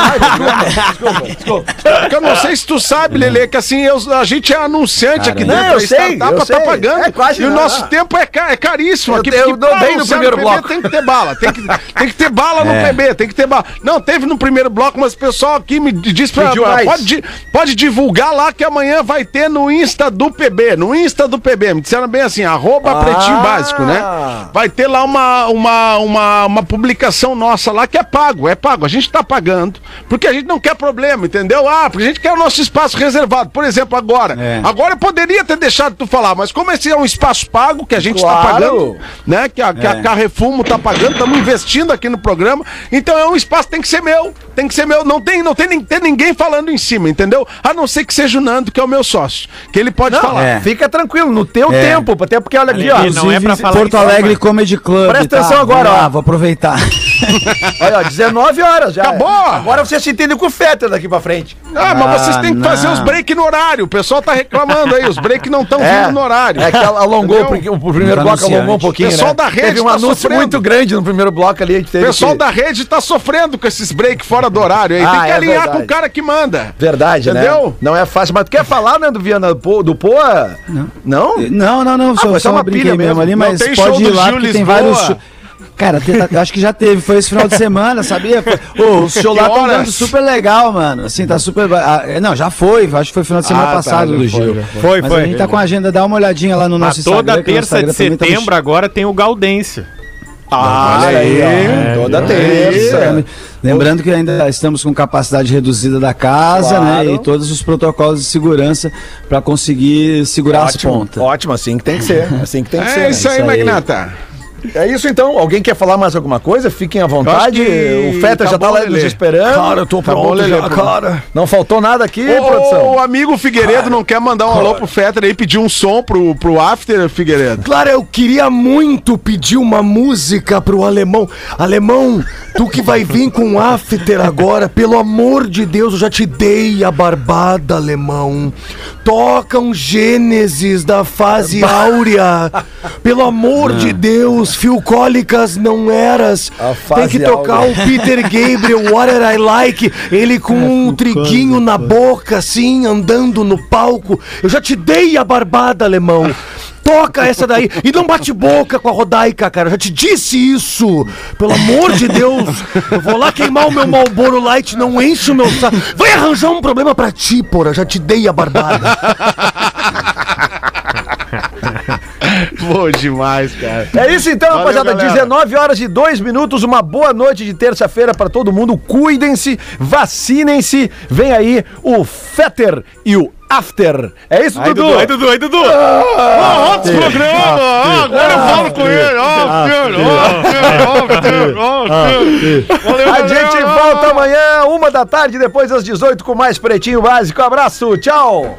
[0.68, 1.74] Desculpa, desculpa.
[2.00, 5.30] Porque eu não sei se tu sabe, Lele, que assim, eu- a gente é anunciante
[5.30, 5.70] aqui Não, dentro.
[5.72, 6.61] eu a sei, startup eu tá sei.
[6.61, 7.05] pagando.
[7.05, 7.57] É, quase e o não.
[7.57, 9.30] nosso tempo é, ca- é caríssimo Eu aqui.
[9.34, 10.68] eu dou bem no primeiro bloco.
[10.68, 11.34] Tem que ter bala.
[11.36, 11.62] Tem que,
[11.94, 13.64] tem que ter bala no PB, tem que ter bala.
[13.82, 16.49] Não, teve no primeiro bloco, mas o pessoal aqui me diz pra.
[16.49, 16.64] Pediu.
[16.64, 20.76] Pode, pode divulgar lá que amanhã vai ter no Insta do PB.
[20.76, 21.74] No Insta do PB.
[21.74, 23.05] Me disseram bem assim, arroba Ah.
[23.05, 24.03] pretinho básico, né?
[24.53, 28.84] Vai ter lá uma, uma, uma, uma publicação nossa lá que é pago, é pago.
[28.84, 31.68] A gente tá pagando, porque a gente não quer problema, entendeu?
[31.68, 33.51] Ah, porque a gente quer o nosso espaço reservado.
[33.51, 34.34] Por exemplo, agora.
[34.40, 34.61] É.
[34.64, 37.95] Agora eu poderia ter deixado tu falar, mas como esse é um espaço pago que
[37.95, 38.49] a gente tá Claro.
[38.49, 39.49] pagando, né?
[39.49, 40.03] Que a, que a É.
[40.03, 42.64] Carrefumo tá pagando, estamos investindo aqui no programa.
[42.92, 45.05] Então é um espaço que tem que ser meu, tem que que ser meu.
[45.05, 47.47] Não tem, não tem, nem- tem ninguém falando em cima, entendeu?
[47.62, 49.49] A não ser que seja o Nando, que é o meu sócio.
[49.72, 50.55] Que ele pode falar.
[50.55, 51.95] Não, fica tranquilo, no teu É.
[51.95, 53.03] tempo, até porque olha aqui, ó.
[53.05, 53.97] Ele não é pra falar Porto.
[53.97, 55.09] Alegre Comedy Club.
[55.09, 55.39] Presta tá?
[55.39, 56.09] atenção agora, Vamos lá, ó.
[56.11, 56.77] Vou aproveitar.
[57.80, 59.02] Olha, ó, 19 horas já.
[59.02, 59.28] Acabou!
[59.28, 61.56] Agora você se entende com o Fetter daqui pra frente.
[61.74, 62.68] Ah, mas vocês Ah, têm que não.
[62.68, 63.84] fazer os break no horário.
[63.84, 65.06] O pessoal tá reclamando aí.
[65.08, 66.60] Os break não estão É, vindo no horário.
[66.62, 69.34] É que alongou, porque o primeiro bloco alongou um pouquinho, Pessoal né?
[69.34, 70.36] da rede Teve um tá anúncio sofrendo.
[70.36, 73.58] muito grande no primeiro bloco ali, a gente O pessoal que- da rede tá sofrendo
[73.58, 75.04] com esses break fora do horário aí.
[75.04, 75.76] Ah, Tem que é alinhar verdade.
[75.78, 76.74] com o cara que manda.
[76.78, 77.66] Verdade, Entendeu?
[77.68, 77.72] né?
[77.80, 78.34] Não é fácil.
[78.34, 79.82] Mas tu quer falar, né, do Viana do Poa?
[79.82, 80.56] Do Poa?
[80.68, 80.88] Não.
[81.04, 81.36] Não?
[81.50, 82.14] Não, não, não.
[82.16, 83.20] Só, foi só só uma pilha mesmo mesmo.
[83.20, 85.12] ali, Não mas tem show pode ir lá tem vários.
[85.77, 88.41] Cara, tá- acho que já teve, foi esse final de semana, sabia?
[88.43, 91.07] Foi- Ô, o show lá tá dando super legal, mano.
[91.07, 91.72] Assim, tá super.
[91.75, 94.18] ah, é, Não, já foi, acho que foi final de semana Ah, tá, passado já
[94.22, 94.55] do foi, Gil.
[94.55, 95.22] já Foi, Mas foi.
[95.22, 97.41] a gente tá com a agenda, dá uma olhadinha lá no nosso Mas toda Instagram,
[97.41, 99.85] o terça de Instagram também tá setembro agora tem o Gaudêncio.
[100.51, 101.41] Ah, olha aí,
[101.99, 102.03] ó.
[102.03, 102.97] Toda terça.
[102.97, 103.25] É,
[103.62, 106.85] Lembrando que ainda estamos com capacidade reduzida da casa, Claro.
[107.09, 107.14] né?
[107.14, 108.93] E todos os protocolos de segurança
[109.29, 111.20] para conseguir segurar as Ótimo, pontas.
[111.22, 112.29] ótimo, assim que tem que ser.
[112.41, 113.01] Assim que tem que ser.
[113.01, 113.59] É isso aí, isso aí.
[113.59, 114.12] Magnata.
[114.74, 115.38] É isso então.
[115.38, 116.70] Alguém quer falar mais alguma coisa?
[116.70, 117.60] Fiquem à vontade.
[117.60, 119.54] O Fetter tá já tá lá nos esperando.
[119.54, 121.24] Cara, eu tô Tá bom, pronto Lelê, já, cara.
[121.32, 122.94] Não faltou nada aqui, Ô, produção.
[122.94, 126.34] O amigo Figueiredo não quer mandar um alô pro Fetter aí, pedir um som pro,
[126.34, 127.62] pro After, Figueiredo?
[127.62, 131.28] Claro, eu queria muito pedir uma música pro alemão.
[131.58, 132.22] Alemão,
[132.56, 136.84] tu que vai vir com after agora, pelo amor de Deus, eu já te dei
[136.84, 138.52] a barbada, alemão.
[139.04, 142.50] Toca um Gênesis da fase áurea.
[143.02, 146.50] Pelo amor de Deus, Phil Cólicas não eras.
[146.94, 149.92] Tem que tocar o Peter Gabriel, What I Like.
[150.11, 154.18] Ele com um triguinho na boca, assim, andando no palco.
[154.42, 156.34] Eu já te dei a barbada, alemão.
[156.84, 157.70] Toca essa daí.
[157.82, 159.68] E não bate boca com a Rodaica, cara.
[159.68, 161.07] Eu já te disse isso.
[161.38, 162.46] Pelo amor de Deus.
[162.90, 164.76] Eu vou lá queimar o meu Malboro Light.
[164.76, 165.76] Não enche o meu saco.
[165.96, 167.72] Vai arranjar um problema pra ti, porra.
[167.72, 168.98] Já te dei a barbada.
[172.61, 173.89] Bom demais, cara.
[173.97, 174.93] É isso então, Valeu, rapaziada.
[174.95, 175.12] galera.
[175.14, 176.62] 19 horas e 2 minutos.
[176.62, 178.76] Uma boa noite de terça-feira pra todo mundo.
[178.76, 180.91] Cuidem-se, vacinem-se.
[181.09, 184.11] Vem aí o Fetter e o After.
[184.28, 184.82] É isso, Aí, Dudu?
[184.89, 185.59] Dudu, aí, Dudu, aí, Dudu.
[185.59, 187.61] Ó, outros programas!
[187.61, 189.18] ó, agora eu falo com ele!
[193.07, 193.28] A galera.
[193.28, 197.41] gente volta amanhã, uma da tarde, depois das 18, com mais Pretinho Básico.
[197.43, 198.59] Abraço, tchau!